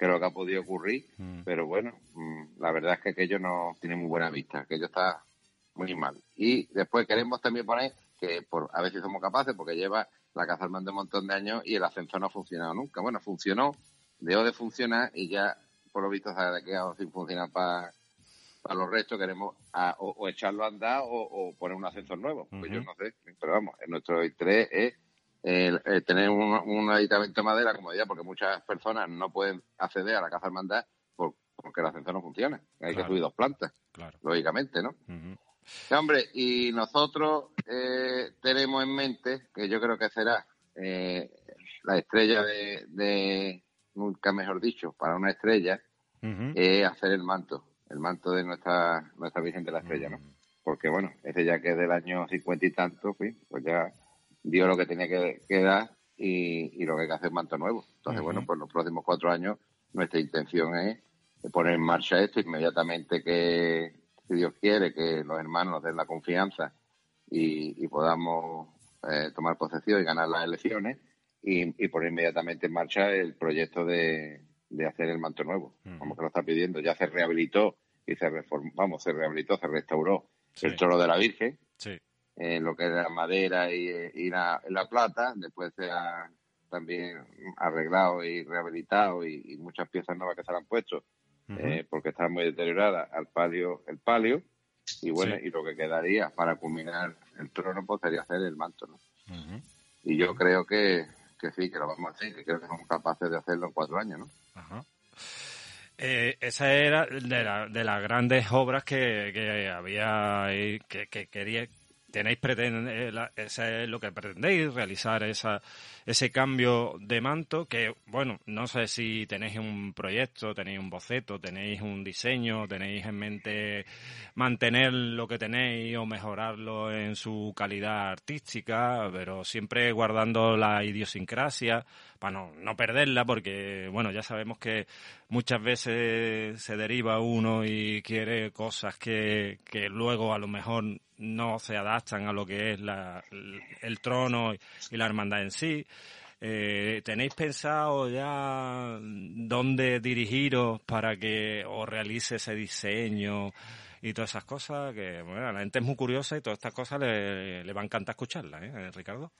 qué 0.00 0.06
es 0.06 0.12
lo 0.12 0.18
que 0.18 0.24
ha 0.24 0.30
podido 0.30 0.62
ocurrir, 0.62 1.04
mm. 1.18 1.42
pero 1.44 1.66
bueno, 1.66 1.92
mm, 2.14 2.58
la 2.58 2.72
verdad 2.72 2.94
es 2.94 3.00
que 3.00 3.10
aquello 3.10 3.38
no 3.38 3.76
tiene 3.82 3.96
muy 3.96 4.08
buena 4.08 4.30
vista, 4.30 4.60
aquello 4.60 4.86
está 4.86 5.22
muy 5.74 5.94
mal. 5.94 6.16
Y 6.34 6.72
después 6.72 7.06
queremos 7.06 7.42
también 7.42 7.66
poner 7.66 7.92
que 8.18 8.40
por, 8.48 8.70
a 8.72 8.80
ver 8.80 8.92
si 8.92 8.98
somos 8.98 9.20
capaces, 9.20 9.54
porque 9.54 9.76
lleva 9.76 10.08
la 10.34 10.46
Casa 10.46 10.66
de 10.66 10.88
un 10.88 10.94
montón 10.94 11.26
de 11.26 11.34
años 11.34 11.62
y 11.66 11.74
el 11.74 11.84
ascensor 11.84 12.18
no 12.18 12.28
ha 12.28 12.30
funcionado 12.30 12.72
nunca. 12.72 13.02
Bueno, 13.02 13.20
funcionó, 13.20 13.76
dejó 14.18 14.42
de 14.42 14.54
funcionar 14.54 15.10
y 15.12 15.28
ya, 15.28 15.58
por 15.92 16.02
lo 16.02 16.08
visto, 16.08 16.32
se 16.32 16.40
ha 16.40 16.64
quedado 16.64 16.94
sin 16.94 17.12
funcionar 17.12 17.50
para 17.52 17.92
para 18.62 18.74
los 18.74 18.90
restos 18.90 19.18
queremos 19.18 19.56
o, 19.98 20.28
echarlo 20.28 20.64
a 20.64 20.68
andar 20.68 21.02
o, 21.04 21.54
poner 21.58 21.76
un 21.76 21.84
ascensor 21.84 22.18
nuevo. 22.18 22.46
Pues 22.50 22.70
yo 22.70 22.80
no 22.82 22.94
sé, 22.94 23.14
pero 23.40 23.52
vamos, 23.52 23.74
en 23.80 23.90
nuestro 23.90 24.24
interés 24.24 24.68
es 24.70 24.94
tener 25.42 26.30
un, 26.30 26.90
aditamento 26.90 27.40
de 27.40 27.44
madera, 27.44 27.74
como 27.74 27.90
decía, 27.90 28.06
porque 28.06 28.22
muchas 28.22 28.62
personas 28.62 29.08
no 29.08 29.30
pueden 29.30 29.62
acceder 29.78 30.16
a 30.16 30.20
la 30.20 30.30
casa 30.30 30.46
hermandad 30.46 30.84
porque 31.62 31.80
el 31.80 31.86
ascensor 31.86 32.14
no 32.14 32.22
funciona. 32.22 32.60
Hay 32.80 32.94
que 32.94 33.04
subir 33.04 33.20
dos 33.20 33.34
plantas, 33.34 33.72
lógicamente, 34.22 34.82
¿no? 34.82 34.94
hombre, 35.96 36.24
y 36.34 36.72
nosotros 36.72 37.46
eh, 37.66 38.32
tenemos 38.42 38.82
en 38.82 38.94
mente, 38.94 39.42
que 39.54 39.68
yo 39.68 39.80
creo 39.80 39.98
que 39.98 40.08
será 40.08 40.44
eh, 40.74 41.30
la 41.84 41.98
estrella 41.98 42.42
de, 42.42 43.62
nunca 43.94 44.32
mejor 44.32 44.60
dicho, 44.60 44.92
para 44.92 45.16
una 45.16 45.30
estrella, 45.30 45.80
es 46.54 46.86
hacer 46.86 47.12
el 47.12 47.22
manto, 47.22 47.64
el 47.88 47.98
manto 47.98 48.32
de 48.32 48.44
nuestra, 48.44 49.10
nuestra 49.16 49.40
Virgen 49.40 49.64
de 49.64 49.72
la 49.72 49.78
Estrella, 49.78 50.10
¿no? 50.10 50.20
Porque, 50.62 50.90
bueno, 50.90 51.10
ese 51.22 51.46
ya 51.46 51.62
que 51.62 51.70
es 51.70 51.78
del 51.78 51.90
año 51.90 52.28
cincuenta 52.28 52.66
y 52.66 52.72
tanto, 52.72 53.14
pues, 53.14 53.34
ya 53.64 53.90
dio 54.42 54.66
lo 54.66 54.76
que 54.76 54.86
tenía 54.86 55.08
que, 55.08 55.62
dar 55.62 55.90
y, 56.16 56.84
lo 56.84 56.96
que 56.96 57.02
hay 57.02 57.08
que 57.08 57.14
hacer 57.14 57.28
es 57.28 57.32
manto 57.32 57.58
nuevo. 57.58 57.84
Entonces, 57.96 58.22
bueno, 58.22 58.44
pues 58.46 58.58
los 58.58 58.70
próximos 58.70 59.04
cuatro 59.04 59.30
años 59.30 59.58
nuestra 59.92 60.20
intención 60.20 60.76
es 60.76 60.98
poner 61.52 61.74
en 61.74 61.80
marcha 61.80 62.22
esto 62.22 62.40
inmediatamente 62.40 63.22
que, 63.22 63.92
si 64.28 64.34
Dios 64.34 64.54
quiere, 64.60 64.92
que 64.92 65.24
los 65.24 65.38
hermanos 65.38 65.74
nos 65.74 65.82
den 65.82 65.96
la 65.96 66.06
confianza 66.06 66.74
y, 67.30 67.86
podamos 67.88 68.68
eh, 69.10 69.30
tomar 69.34 69.56
posesión 69.56 70.00
y 70.00 70.04
ganar 70.04 70.28
las 70.28 70.44
elecciones 70.44 70.98
y, 71.42 71.88
poner 71.88 72.10
inmediatamente 72.10 72.66
en 72.66 72.72
marcha 72.72 73.10
el 73.10 73.34
proyecto 73.34 73.84
de, 73.84 74.42
hacer 74.86 75.08
el 75.08 75.18
manto 75.18 75.42
nuevo, 75.44 75.74
como 75.98 76.14
que 76.14 76.22
lo 76.22 76.28
está 76.28 76.42
pidiendo. 76.42 76.80
Ya 76.80 76.94
se 76.94 77.06
rehabilitó 77.06 77.76
y 78.06 78.14
se 78.14 78.28
reformó, 78.28 78.70
vamos, 78.74 79.02
se 79.02 79.12
rehabilitó, 79.12 79.56
se 79.56 79.66
restauró 79.66 80.26
el 80.62 80.76
trono 80.76 80.98
de 80.98 81.06
la 81.06 81.16
Virgen, 81.16 81.58
en 82.40 82.64
lo 82.64 82.74
que 82.74 82.84
era 82.84 83.06
madera 83.10 83.70
y, 83.70 84.30
la, 84.30 84.86
plata, 84.88 85.34
después 85.36 85.74
se 85.76 85.90
ha 85.90 86.30
también 86.70 87.18
arreglado 87.58 88.24
y 88.24 88.44
rehabilitado 88.44 89.26
y, 89.26 89.58
muchas 89.58 89.88
piezas 89.90 90.16
nuevas 90.16 90.36
que 90.36 90.44
se 90.44 90.52
han 90.52 90.64
puesto 90.64 91.04
eh, 91.58 91.84
porque 91.90 92.10
está 92.10 92.28
muy 92.28 92.44
deteriorada 92.44 93.08
al 93.12 93.26
palio 93.26 93.82
el 93.88 93.98
palio 93.98 94.40
y 95.02 95.10
bueno 95.10 95.36
y 95.36 95.50
lo 95.50 95.64
que 95.64 95.76
quedaría 95.76 96.30
para 96.30 96.56
culminar 96.56 97.14
el 97.38 97.50
trono 97.50 97.84
pues 97.84 98.00
sería 98.00 98.22
hacer 98.22 98.40
el 98.42 98.56
manto 98.56 98.86
¿no? 98.86 98.98
y 100.04 100.16
yo 100.16 100.34
creo 100.34 100.64
que, 100.64 101.06
que 101.38 101.50
sí 101.50 101.70
que 101.70 101.78
lo 101.78 101.88
vamos 101.88 102.12
a 102.12 102.14
hacer 102.14 102.34
que 102.34 102.44
creo 102.44 102.60
que 102.60 102.68
somos 102.68 102.86
capaces 102.86 103.30
de 103.30 103.36
hacerlo 103.36 103.66
en 103.66 103.72
cuatro 103.72 103.98
años 103.98 104.20
¿no? 104.20 104.86
Eh, 105.98 106.38
esa 106.40 106.72
era 106.72 107.04
de, 107.04 107.20
de, 107.20 107.84
las 107.84 108.02
grandes 108.02 108.50
obras 108.52 108.84
que, 108.84 109.32
que 109.34 109.68
había 109.68 110.46
que, 110.88 111.08
que 111.08 111.26
quería 111.26 111.68
tenéis 112.10 112.38
pretende, 112.38 113.12
es 113.36 113.58
lo 113.88 114.00
que 114.00 114.12
pretendéis 114.12 114.72
realizar 114.74 115.22
esa 115.22 115.62
ese 116.10 116.30
cambio 116.30 116.96
de 117.00 117.20
manto 117.20 117.66
que, 117.66 117.94
bueno, 118.06 118.40
no 118.46 118.66
sé 118.66 118.86
si 118.86 119.26
tenéis 119.26 119.56
un 119.58 119.92
proyecto, 119.92 120.54
tenéis 120.54 120.78
un 120.78 120.90
boceto, 120.90 121.38
tenéis 121.38 121.80
un 121.80 122.02
diseño, 122.02 122.66
tenéis 122.66 123.06
en 123.06 123.14
mente 123.16 123.86
mantener 124.34 124.92
lo 124.92 125.28
que 125.28 125.38
tenéis 125.38 125.96
o 125.96 126.06
mejorarlo 126.06 126.92
en 126.92 127.16
su 127.16 127.52
calidad 127.56 128.10
artística, 128.10 129.08
pero 129.12 129.44
siempre 129.44 129.92
guardando 129.92 130.56
la 130.56 130.82
idiosincrasia 130.84 131.84
para 132.18 132.32
no, 132.32 132.52
no 132.60 132.76
perderla 132.76 133.24
porque, 133.24 133.88
bueno, 133.90 134.10
ya 134.10 134.22
sabemos 134.22 134.58
que 134.58 134.86
muchas 135.28 135.62
veces 135.62 136.62
se 136.62 136.76
deriva 136.76 137.20
uno 137.20 137.64
y 137.64 138.02
quiere 138.02 138.50
cosas 138.50 138.98
que, 138.98 139.60
que 139.64 139.88
luego 139.88 140.34
a 140.34 140.38
lo 140.38 140.48
mejor 140.48 140.84
no 141.20 141.58
se 141.58 141.76
adaptan 141.76 142.26
a 142.26 142.32
lo 142.32 142.46
que 142.46 142.72
es 142.72 142.80
la, 142.80 143.22
el 143.82 144.00
trono 144.00 144.54
y 144.54 144.96
la 144.96 145.06
hermandad 145.06 145.42
en 145.42 145.50
sí. 145.50 145.86
Eh, 146.42 147.02
¿Tenéis 147.04 147.34
pensado 147.34 148.08
ya 148.08 148.98
dónde 149.00 150.00
dirigiros 150.00 150.80
para 150.82 151.16
que 151.16 151.64
os 151.66 151.86
realice 151.86 152.36
ese 152.36 152.54
diseño 152.54 153.52
y 154.00 154.14
todas 154.14 154.30
esas 154.30 154.44
cosas? 154.44 154.94
Que 154.94 155.20
bueno, 155.20 155.52
la 155.52 155.60
gente 155.60 155.80
es 155.80 155.84
muy 155.84 155.96
curiosa 155.96 156.38
y 156.38 156.40
todas 156.40 156.58
estas 156.58 156.72
cosas 156.72 156.98
le, 157.00 157.62
le 157.62 157.72
va 157.74 157.82
a 157.82 157.84
encantar 157.84 158.14
escucharlas, 158.14 158.62
¿eh, 158.62 158.90
Ricardo? 158.94 159.30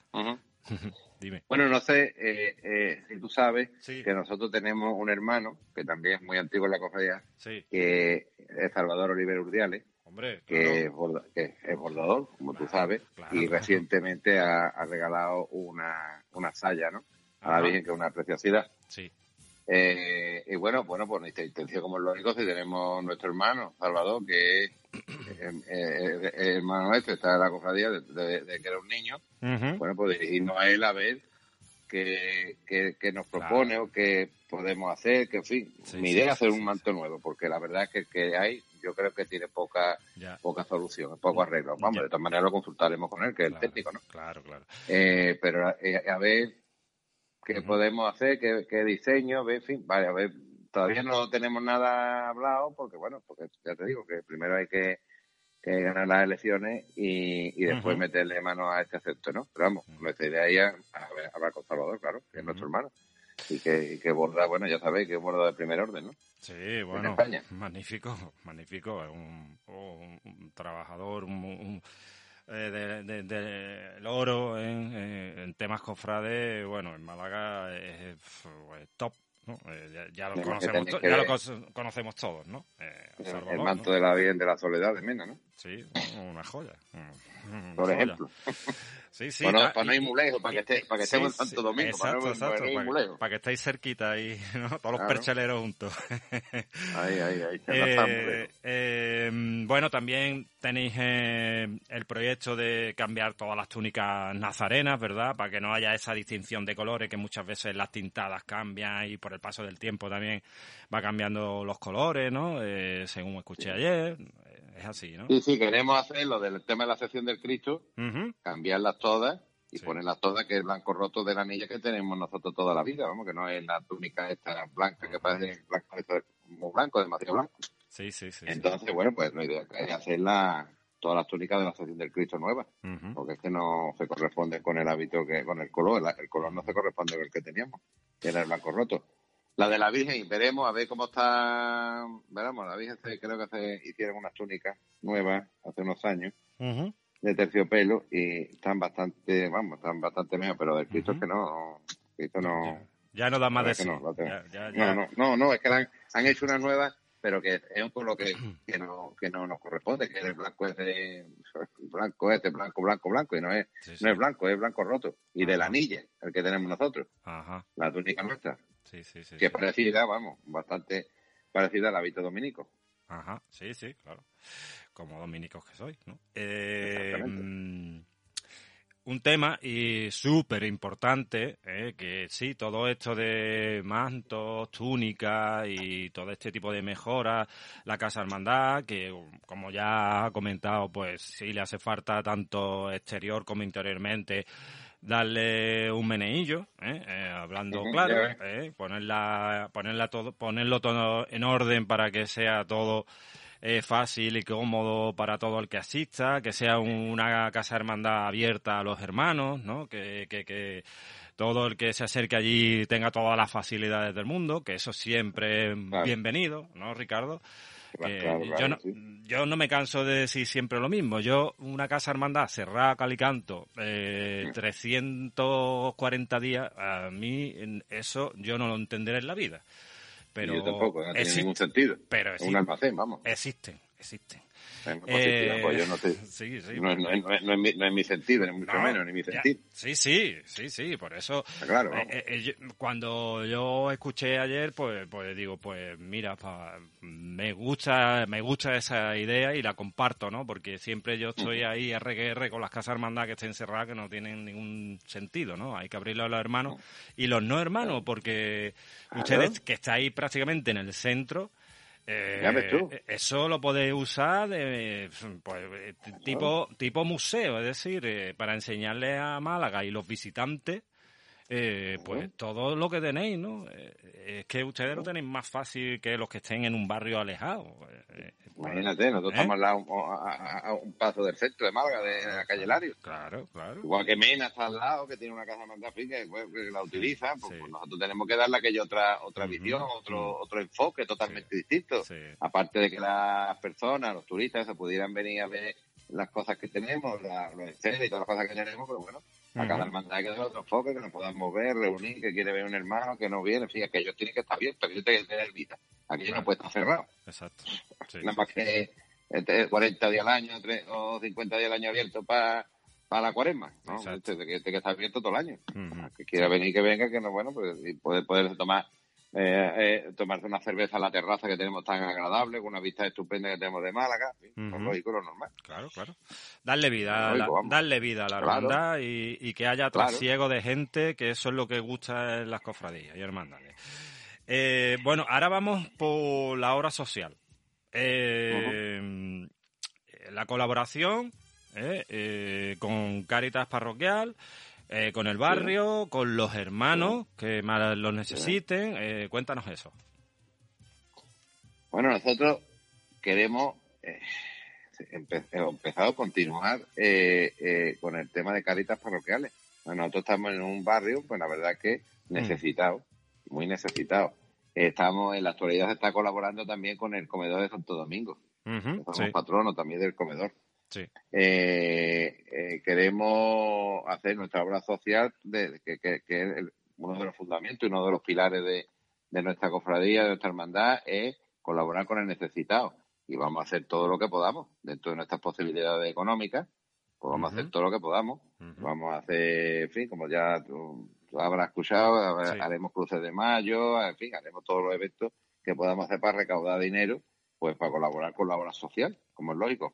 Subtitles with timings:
[1.19, 1.43] Dime.
[1.49, 6.15] Bueno, no sé eh, eh, si tú sabes que nosotros tenemos un hermano que también
[6.15, 7.23] es muy antiguo en la cofradía,
[7.69, 9.83] que es Salvador Oliver Urdiales,
[10.45, 13.01] que, es bordador, como tú sabes,
[13.31, 17.03] y recientemente ha, regalado una, una saya, ¿no?
[17.41, 18.69] A la Virgen, que es una preciosidad.
[18.87, 19.11] Sí.
[19.67, 24.25] Eh, y bueno, bueno, pues nuestra intención, como es lógico, si tenemos nuestro hermano, Salvador,
[24.25, 24.71] que es
[26.57, 28.01] hermano nuestro, está en la cofradía de,
[28.61, 29.17] que era un niño,
[29.77, 31.21] bueno, pues dirigirnos a él a ver
[31.91, 36.63] qué, nos propone o qué podemos hacer, que en fin, mi idea es hacer un
[36.63, 39.97] manto nuevo, porque la verdad es que, que hay yo creo que tiene poca
[40.41, 41.75] poca solución, poco arreglo.
[41.79, 43.99] Vamos, de todas maneras lo consultaremos con él, que es el técnico, ¿no?
[44.07, 44.65] Claro, claro.
[44.87, 46.53] Eh, pero eh, a ver
[47.45, 50.31] qué podemos hacer, qué, diseño, en fin, vale, a ver,
[50.71, 54.99] todavía no tenemos nada hablado porque, bueno, porque ya te digo que primero hay que,
[55.63, 59.47] ganar las elecciones y, después meterle mano a este acepto, ¿no?
[59.53, 60.75] Pero vamos, nuestra idea es
[61.33, 62.91] hablar con Salvador, claro, que es nuestro hermano.
[63.49, 66.15] Y que, que borda, bueno, ya sabéis que es borda de primer orden, ¿no?
[66.39, 67.15] Sí, bueno,
[67.51, 71.81] magnífico, magnífico, un, un, trabajador, un,
[72.47, 74.95] eh, de, de, oro en,
[75.37, 78.17] en, temas cofrades, bueno, en Málaga es,
[78.97, 79.13] top,
[79.45, 79.57] ¿no?
[79.67, 82.65] Eh, ya, lo conocemos, ya lo conocemos todos, ¿no?
[82.79, 83.09] Eh,
[83.49, 85.37] el, manto de la Virgen de la Soledad de Mena, ¿no?
[85.55, 85.83] Sí,
[86.17, 86.73] una joya.
[87.75, 88.29] Por ejemplo.
[89.11, 89.43] Sí, sí.
[89.43, 91.89] Bueno, para no ir muy lejos, para que, esté, para que estemos en Santo Domingo,
[91.89, 94.79] exacto, para, no, exacto, para, que estéis cerquita ahí, ¿no?
[94.79, 95.93] Todos los percheleros juntos.
[96.95, 97.61] ahí, ahí, ahí.
[97.67, 99.29] Eh, eh,
[99.65, 105.35] bueno, también tenéis eh, el proyecto de cambiar todas las túnicas nazarenas, ¿verdad?
[105.35, 109.17] Para que no haya esa distinción de colores que muchas veces las tintadas cambian y
[109.17, 110.41] por el paso del tiempo también
[110.93, 112.61] va cambiando los colores, ¿no?
[112.61, 114.17] Eh, según escuché ayer
[114.77, 115.27] es así, ¿no?
[115.27, 117.83] Sí, sí, queremos hacer lo del tema de la sección del Cristo,
[118.41, 122.17] cambiarlas todas y ponerlas todas, que es el blanco roto de la anilla que tenemos
[122.17, 125.97] nosotros toda la vida, vamos, que no es la túnica esta blanca que parece blanco,
[125.97, 127.53] es muy blanco, demasiado blanco.
[127.87, 128.45] Sí, sí, sí.
[128.47, 130.19] Entonces, bueno, pues la idea es hacer
[130.99, 132.65] todas las túnicas de la sección del Cristo nueva,
[133.13, 136.53] porque es que no se corresponde con el hábito que, con el color, el, color
[136.53, 137.81] no se corresponde con el que teníamos,
[138.19, 139.03] que era el blanco roto.
[139.57, 142.05] La de la Virgen, veremos a ver cómo está.
[142.29, 148.05] Veremos, la Virgen creo que se hicieron unas túnicas nuevas hace unos años de terciopelo
[148.09, 151.81] y están bastante, vamos, están bastante mejor, pero del Cristo es que no.
[152.15, 152.79] Cristo no.
[153.13, 153.85] Ya, no da más de eso.
[153.85, 158.17] No, no, no, no, es que han, hecho unas nuevas pero que es un pueblo
[158.17, 158.33] que,
[158.65, 161.27] que, no, que no nos corresponde, que el blanco es de
[161.77, 163.67] blanco este, blanco, blanco, blanco, y no es,
[164.01, 165.15] no es blanco, es blanco roto.
[165.35, 167.05] Y de la anilla, el que tenemos nosotros,
[167.75, 168.57] la túnica nuestra,
[168.91, 171.07] que es parecida, vamos, bastante
[171.51, 172.69] parecida al hábito dominico.
[173.07, 174.25] Ajá, sí, sí, claro.
[174.93, 176.19] Como dominicos que soy, ¿no?
[176.35, 177.13] Eh,
[179.03, 186.31] un tema y súper importante, eh, que sí, todo esto de mantos, túnicas y todo
[186.31, 187.47] este tipo de mejoras,
[187.85, 189.11] la Casa Hermandad, que
[189.45, 194.45] como ya ha comentado, pues sí le hace falta tanto exterior como interiormente
[195.01, 198.35] darle un meneillo, eh, eh, hablando claro,
[198.77, 203.05] ponerla, ponerla todo, ponerlo todo en orden para que sea todo
[203.61, 208.79] eh, fácil y cómodo para todo el que asista, que sea una casa hermandad abierta
[208.79, 209.87] a los hermanos, ¿no?
[209.87, 210.83] Que, que, que
[211.35, 215.71] todo el que se acerque allí tenga todas las facilidades del mundo, que eso siempre
[215.71, 217.41] es bienvenido, ¿no, Ricardo?
[218.59, 218.77] Yo, no,
[219.23, 221.19] yo no me canso de decir siempre lo mismo.
[221.19, 227.55] Yo, una casa hermandad cerrada, calicanto, eh, 340 días, a mí
[227.89, 229.61] eso yo no lo entenderé en la vida.
[230.33, 231.97] Pero yo tampoco, no tiene ningún sentido.
[232.07, 233.19] Pero un almacén, vamos.
[233.25, 234.41] Existen, existen.
[235.07, 238.45] Eh, pues yo no, sí, sí, no, no, no, es mi, no, es mi, sentido,
[238.45, 239.59] ni mucho menos, ni mi sentido.
[239.71, 241.43] Sí, sí, sí, sí, por eso.
[241.65, 241.95] Claro.
[241.95, 248.41] Eh, eh, cuando yo escuché ayer, pues, pues digo, pues mira, pa, me gusta, me
[248.41, 250.45] gusta esa idea y la comparto, ¿no?
[250.45, 254.09] Porque siempre yo estoy ahí RGR con las casas hermandad que estén cerradas que no
[254.09, 255.77] tienen ningún sentido, ¿no?
[255.77, 256.81] Hay que abrirlo a los hermanos
[257.15, 258.73] y los no hermanos, porque
[259.15, 261.51] ustedes que estáis prácticamente en el centro,
[262.07, 265.09] eh, eso lo podéis usar de,
[265.43, 265.93] pues, eh,
[266.23, 270.83] tipo, tipo museo, es decir, eh, para enseñarle a Málaga y los visitantes
[271.53, 273.65] eh, pues todo lo que tenéis, ¿no?
[273.69, 277.19] Eh, es que ustedes lo tenéis más fácil que los que estén en un barrio
[277.19, 277.75] alejado.
[278.07, 282.95] Eh, Imagínate, nosotros estamos a, un paso del centro de Málaga, de, la calle Lario.
[283.01, 283.81] Claro, claro.
[283.83, 286.83] Igual que Mena está al lado, que tiene una casa de que, pues, que la
[286.83, 291.53] utiliza, pues, pues, nosotros tenemos que darle aquella otra otra visión, otro otro enfoque totalmente
[291.57, 292.01] distinto.
[292.39, 295.75] Aparte de que las personas, los turistas, se pudieran venir a ver
[296.07, 299.21] las cosas que tenemos, los escenas y todas las cosas que tenemos, pero bueno,
[299.55, 302.53] a cada hermandad hay que dar otro enfoque, que nos podamos ver, reunir, que quiere
[302.53, 305.03] ver un hermano, que no viene, fíjate que ellos tienen que estar abiertos, que yo
[305.03, 305.77] tengo que tener vida.
[306.07, 307.05] Aquí no puede estar cerrado.
[307.25, 307.63] Exacto.
[308.15, 308.89] Nada más que
[309.69, 310.53] 40 días al año
[310.89, 312.65] o 50 días al año abierto para
[313.11, 313.97] para la cuaresma, ¿no?
[313.97, 315.57] Este, que, que está abierto todo el año.
[316.15, 318.85] Que quiera venir, que venga, que no, bueno, pues y poder, poder tomar
[319.33, 323.05] eh, eh, tomarse una cerveza a la terraza que tenemos tan agradable, con una vista
[323.05, 325.49] estupenda que tenemos de Málaga, uh lógico, lo normal.
[325.63, 326.15] Claro, claro.
[326.63, 327.33] Darle vida,
[327.65, 331.67] darle vida a la hermandad y, que haya trasiego de gente, que eso es lo
[331.67, 333.73] que gusta en las cofradías y hermandades.
[334.47, 337.37] Eh, bueno, ahora vamos por la obra social.
[337.93, 339.47] Eh,
[340.31, 341.31] la colaboración
[342.79, 344.35] con Caritas Parroquial,
[344.93, 348.95] eh, con el barrio, con los hermanos que más lo necesiten.
[348.97, 349.93] Eh, cuéntanos eso.
[351.91, 352.59] Bueno, nosotros
[353.21, 354.19] queremos eh,
[355.11, 356.81] empezado a continuar
[358.01, 359.53] con el tema de caritas parroquiales.
[359.85, 362.33] nosotros estamos en un barrio, pues la verdad que mm.
[362.33, 363.01] necesitado,
[363.49, 364.33] muy necesitado.
[364.75, 368.37] Estamos, en la actualidad se está colaborando también con el comedor de Santo Domingo.
[368.65, 370.51] somos patronos también del comedor.
[370.91, 371.07] Sí.
[371.31, 376.65] Eh, eh, queremos hacer nuestra obra social, de, que, es
[376.97, 380.99] uno de los fundamentos y uno de los pilares de, nuestra cofradía, de nuestra hermandad,
[381.05, 382.93] es colaborar con el necesitado.
[383.25, 386.67] Y vamos a hacer todo lo que podamos dentro de nuestras posibilidades económicas.
[387.17, 388.41] Pues vamos a hacer todo lo que podamos.
[388.59, 394.17] Vamos a hacer, en fin, como ya tú, habrás escuchado, haremos cruces de mayo, en
[394.17, 395.31] fin, haremos todos los eventos
[395.63, 397.21] que podamos hacer para recaudar dinero
[397.61, 399.93] pues para colaborar con la obra social, como es lógico.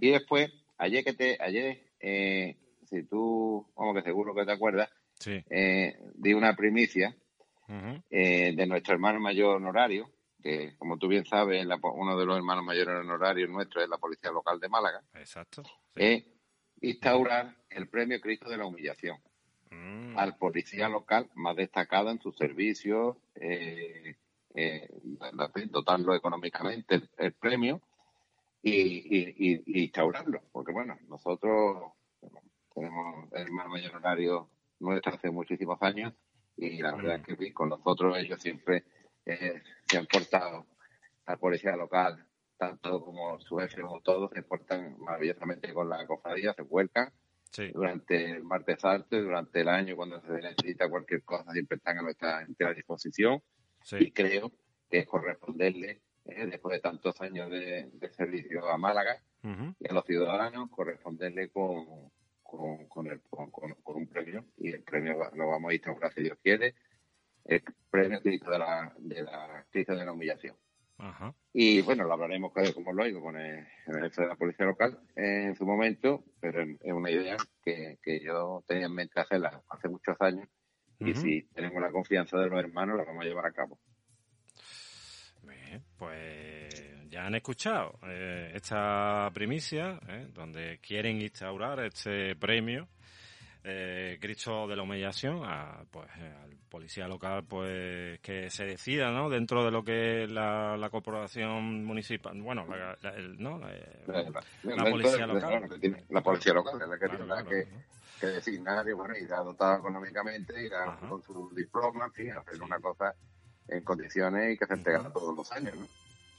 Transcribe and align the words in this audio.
Y 0.00 0.10
después, 0.10 0.52
ayer 0.78 1.04
que 1.04 1.12
te, 1.12 1.38
ayer, 1.40 1.92
eh, 2.00 2.56
si 2.86 3.04
tú, 3.04 3.72
vamos 3.76 3.94
que 3.94 4.02
seguro 4.02 4.34
que 4.34 4.44
te 4.44 4.50
acuerdas, 4.50 4.90
eh, 5.24 5.96
di 6.16 6.34
una 6.34 6.56
primicia 6.56 7.14
eh, 8.10 8.52
de 8.56 8.66
nuestro 8.66 8.94
hermano 8.94 9.20
mayor 9.20 9.58
honorario, 9.58 10.10
que 10.42 10.74
como 10.76 10.98
tú 10.98 11.06
bien 11.06 11.24
sabes, 11.24 11.64
uno 11.84 12.18
de 12.18 12.26
los 12.26 12.36
hermanos 12.36 12.64
mayores 12.64 12.96
honorarios 12.96 13.48
nuestros 13.48 13.84
es 13.84 13.90
la 13.90 13.98
Policía 13.98 14.32
Local 14.32 14.58
de 14.58 14.68
Málaga. 14.68 15.00
Exacto. 15.14 15.62
Es 15.94 16.24
instaurar 16.80 17.54
el 17.70 17.86
premio 17.86 18.20
Cristo 18.20 18.50
de 18.50 18.56
la 18.56 18.66
Humillación 18.66 19.18
mm. 19.70 20.18
al 20.18 20.36
policía 20.36 20.88
local 20.88 21.30
más 21.36 21.54
destacado 21.54 22.10
en 22.10 22.20
sus 22.20 22.36
servicios, 22.36 23.16
eh, 23.36 24.16
eh, 24.54 24.88
dotarlo 25.70 26.14
económicamente 26.14 27.02
el, 27.18 27.32
premio 27.32 27.80
y, 28.62 29.82
instaurarlo. 29.82 30.42
Porque 30.52 30.72
bueno, 30.72 30.96
nosotros 31.08 31.92
tenemos 32.74 33.32
el 33.32 33.42
hermano 33.42 33.70
mayor 33.70 33.96
horario 33.96 34.48
nuestro 34.80 35.12
hace 35.12 35.30
muchísimos 35.30 35.80
años 35.82 36.12
y 36.56 36.80
la 36.80 36.94
verdad 36.94 37.20
es 37.26 37.36
que 37.36 37.52
con 37.52 37.68
nosotros 37.68 38.16
ellos 38.18 38.40
siempre 38.40 38.84
eh, 39.26 39.62
se 39.86 39.98
han 39.98 40.06
portado, 40.06 40.66
la 41.26 41.36
policía 41.36 41.74
local, 41.74 42.24
tanto 42.56 43.04
como 43.04 43.40
su 43.40 43.56
jefe 43.58 43.82
como 43.82 44.00
todos, 44.00 44.30
se 44.32 44.42
portan 44.42 44.96
maravillosamente 45.00 45.72
con 45.72 45.88
la 45.88 46.06
cofradía, 46.06 46.54
se 46.54 46.62
vuelcan. 46.62 47.12
Durante 47.72 48.32
el 48.32 48.42
martes 48.42 48.84
arte, 48.84 49.20
durante 49.20 49.60
el 49.60 49.68
año, 49.68 49.94
cuando 49.94 50.20
se 50.22 50.32
necesita 50.32 50.88
cualquier 50.88 51.22
cosa, 51.22 51.52
siempre 51.52 51.76
están 51.76 51.98
a 51.98 52.02
nuestra 52.02 52.42
entera 52.42 52.74
disposición 52.74 53.40
y 53.92 54.10
creo 54.12 54.52
que 54.88 54.98
es 54.98 55.06
corresponderle 55.06 56.02
eh, 56.26 56.46
después 56.46 56.74
de 56.74 56.80
tantos 56.80 57.20
años 57.20 57.50
de, 57.50 57.90
servicio 58.12 58.66
a 58.68 58.78
Málaga 58.78 59.22
y 59.42 59.90
a 59.90 59.92
los 59.92 60.04
ciudadanos, 60.06 60.70
corresponderle 60.70 61.50
con, 61.50 62.10
con, 62.42 63.06
el, 63.08 63.20
con, 63.28 63.50
un 63.84 64.06
premio 64.06 64.46
y 64.56 64.70
el 64.70 64.82
premio 64.82 65.18
lo 65.34 65.48
vamos 65.48 65.70
a 65.70 65.74
instaurar 65.74 66.12
si 66.12 66.22
Dios 66.22 66.38
quiere, 66.42 66.74
el 67.44 67.62
premio 67.90 68.22
Cristo 68.22 68.50
de 68.50 68.58
la, 68.58 68.94
de 68.96 69.22
la 69.22 69.66
crisis 69.70 69.98
de 69.98 70.04
la 70.04 70.12
humillación. 70.12 70.56
Y 71.52 71.82
bueno, 71.82 72.04
lo 72.04 72.12
hablaremos, 72.14 72.52
como 72.72 72.92
lo 72.92 73.04
digo, 73.04 73.20
con 73.20 73.36
el, 73.36 73.66
jefe 73.86 74.22
de 74.22 74.28
la 74.28 74.36
policía 74.36 74.64
local 74.64 74.98
en 75.16 75.54
su 75.56 75.66
momento, 75.66 76.24
pero 76.40 76.62
es 76.62 76.92
una 76.92 77.10
idea 77.10 77.36
que, 77.62 77.98
que 78.02 78.20
yo 78.20 78.64
tenía 78.66 78.86
en 78.86 78.94
mente 78.94 79.20
hacerla 79.20 79.62
hace 79.68 79.88
muchos 79.88 80.16
años 80.20 80.48
y 81.04 81.14
si 81.14 81.42
tenemos 81.54 81.80
la 81.80 81.90
confianza 81.90 82.38
de 82.38 82.48
los 82.48 82.58
hermanos, 82.58 82.96
la 82.96 83.04
vamos 83.04 83.24
a 83.24 83.28
llevar 83.28 83.46
a 83.46 83.52
cabo. 83.52 83.78
Bien, 85.42 85.82
pues 85.98 87.08
ya 87.08 87.26
han 87.26 87.34
escuchado 87.34 87.98
eh, 88.06 88.52
esta 88.54 89.30
primicia, 89.32 90.00
eh, 90.08 90.28
donde 90.32 90.78
quieren 90.78 91.20
instaurar 91.20 91.84
este 91.84 92.34
premio 92.36 92.88
eh, 93.66 94.18
Cristo 94.20 94.66
de 94.66 94.76
la 94.76 94.82
humillación 94.82 95.40
a, 95.42 95.84
pues, 95.90 96.06
al 96.10 96.54
policía 96.68 97.08
local 97.08 97.44
pues 97.48 98.20
que 98.20 98.50
se 98.50 98.64
decida 98.66 99.10
no 99.10 99.30
dentro 99.30 99.64
de 99.64 99.70
lo 99.70 99.82
que 99.82 100.26
la, 100.28 100.88
corporación 100.90 101.82
municipal 101.82 102.38
bueno 102.42 102.66
la, 102.66 102.98
¿no? 103.38 103.58
la, 103.58 104.90
policía 104.90 105.26
local 105.26 105.66
la 106.10 106.20
policía 106.20 106.52
local 106.52 106.82
es 106.82 106.88
la 106.88 106.98
que 106.98 107.08
tiene 107.08 107.24
que, 107.48 107.68
que, 108.26 108.32
designar 108.32 108.88
y 108.88 108.92
bueno 108.92 109.16
irá 109.16 109.38
dotado 109.38 109.78
económicamente 109.78 110.64
irá 110.64 110.98
con 111.08 111.22
su 111.22 111.50
diploma 111.54 112.06
en 112.06 112.12
fin 112.12 112.30
hacer 112.32 112.62
una 112.62 112.78
cosa 112.80 113.14
en 113.68 113.82
condiciones 113.82 114.54
y 114.54 114.58
que 114.58 114.66
se 114.66 114.74
entrega 114.74 115.12
todos 115.12 115.36
los 115.36 115.50
años 115.52 115.74
¿no? 115.76 115.86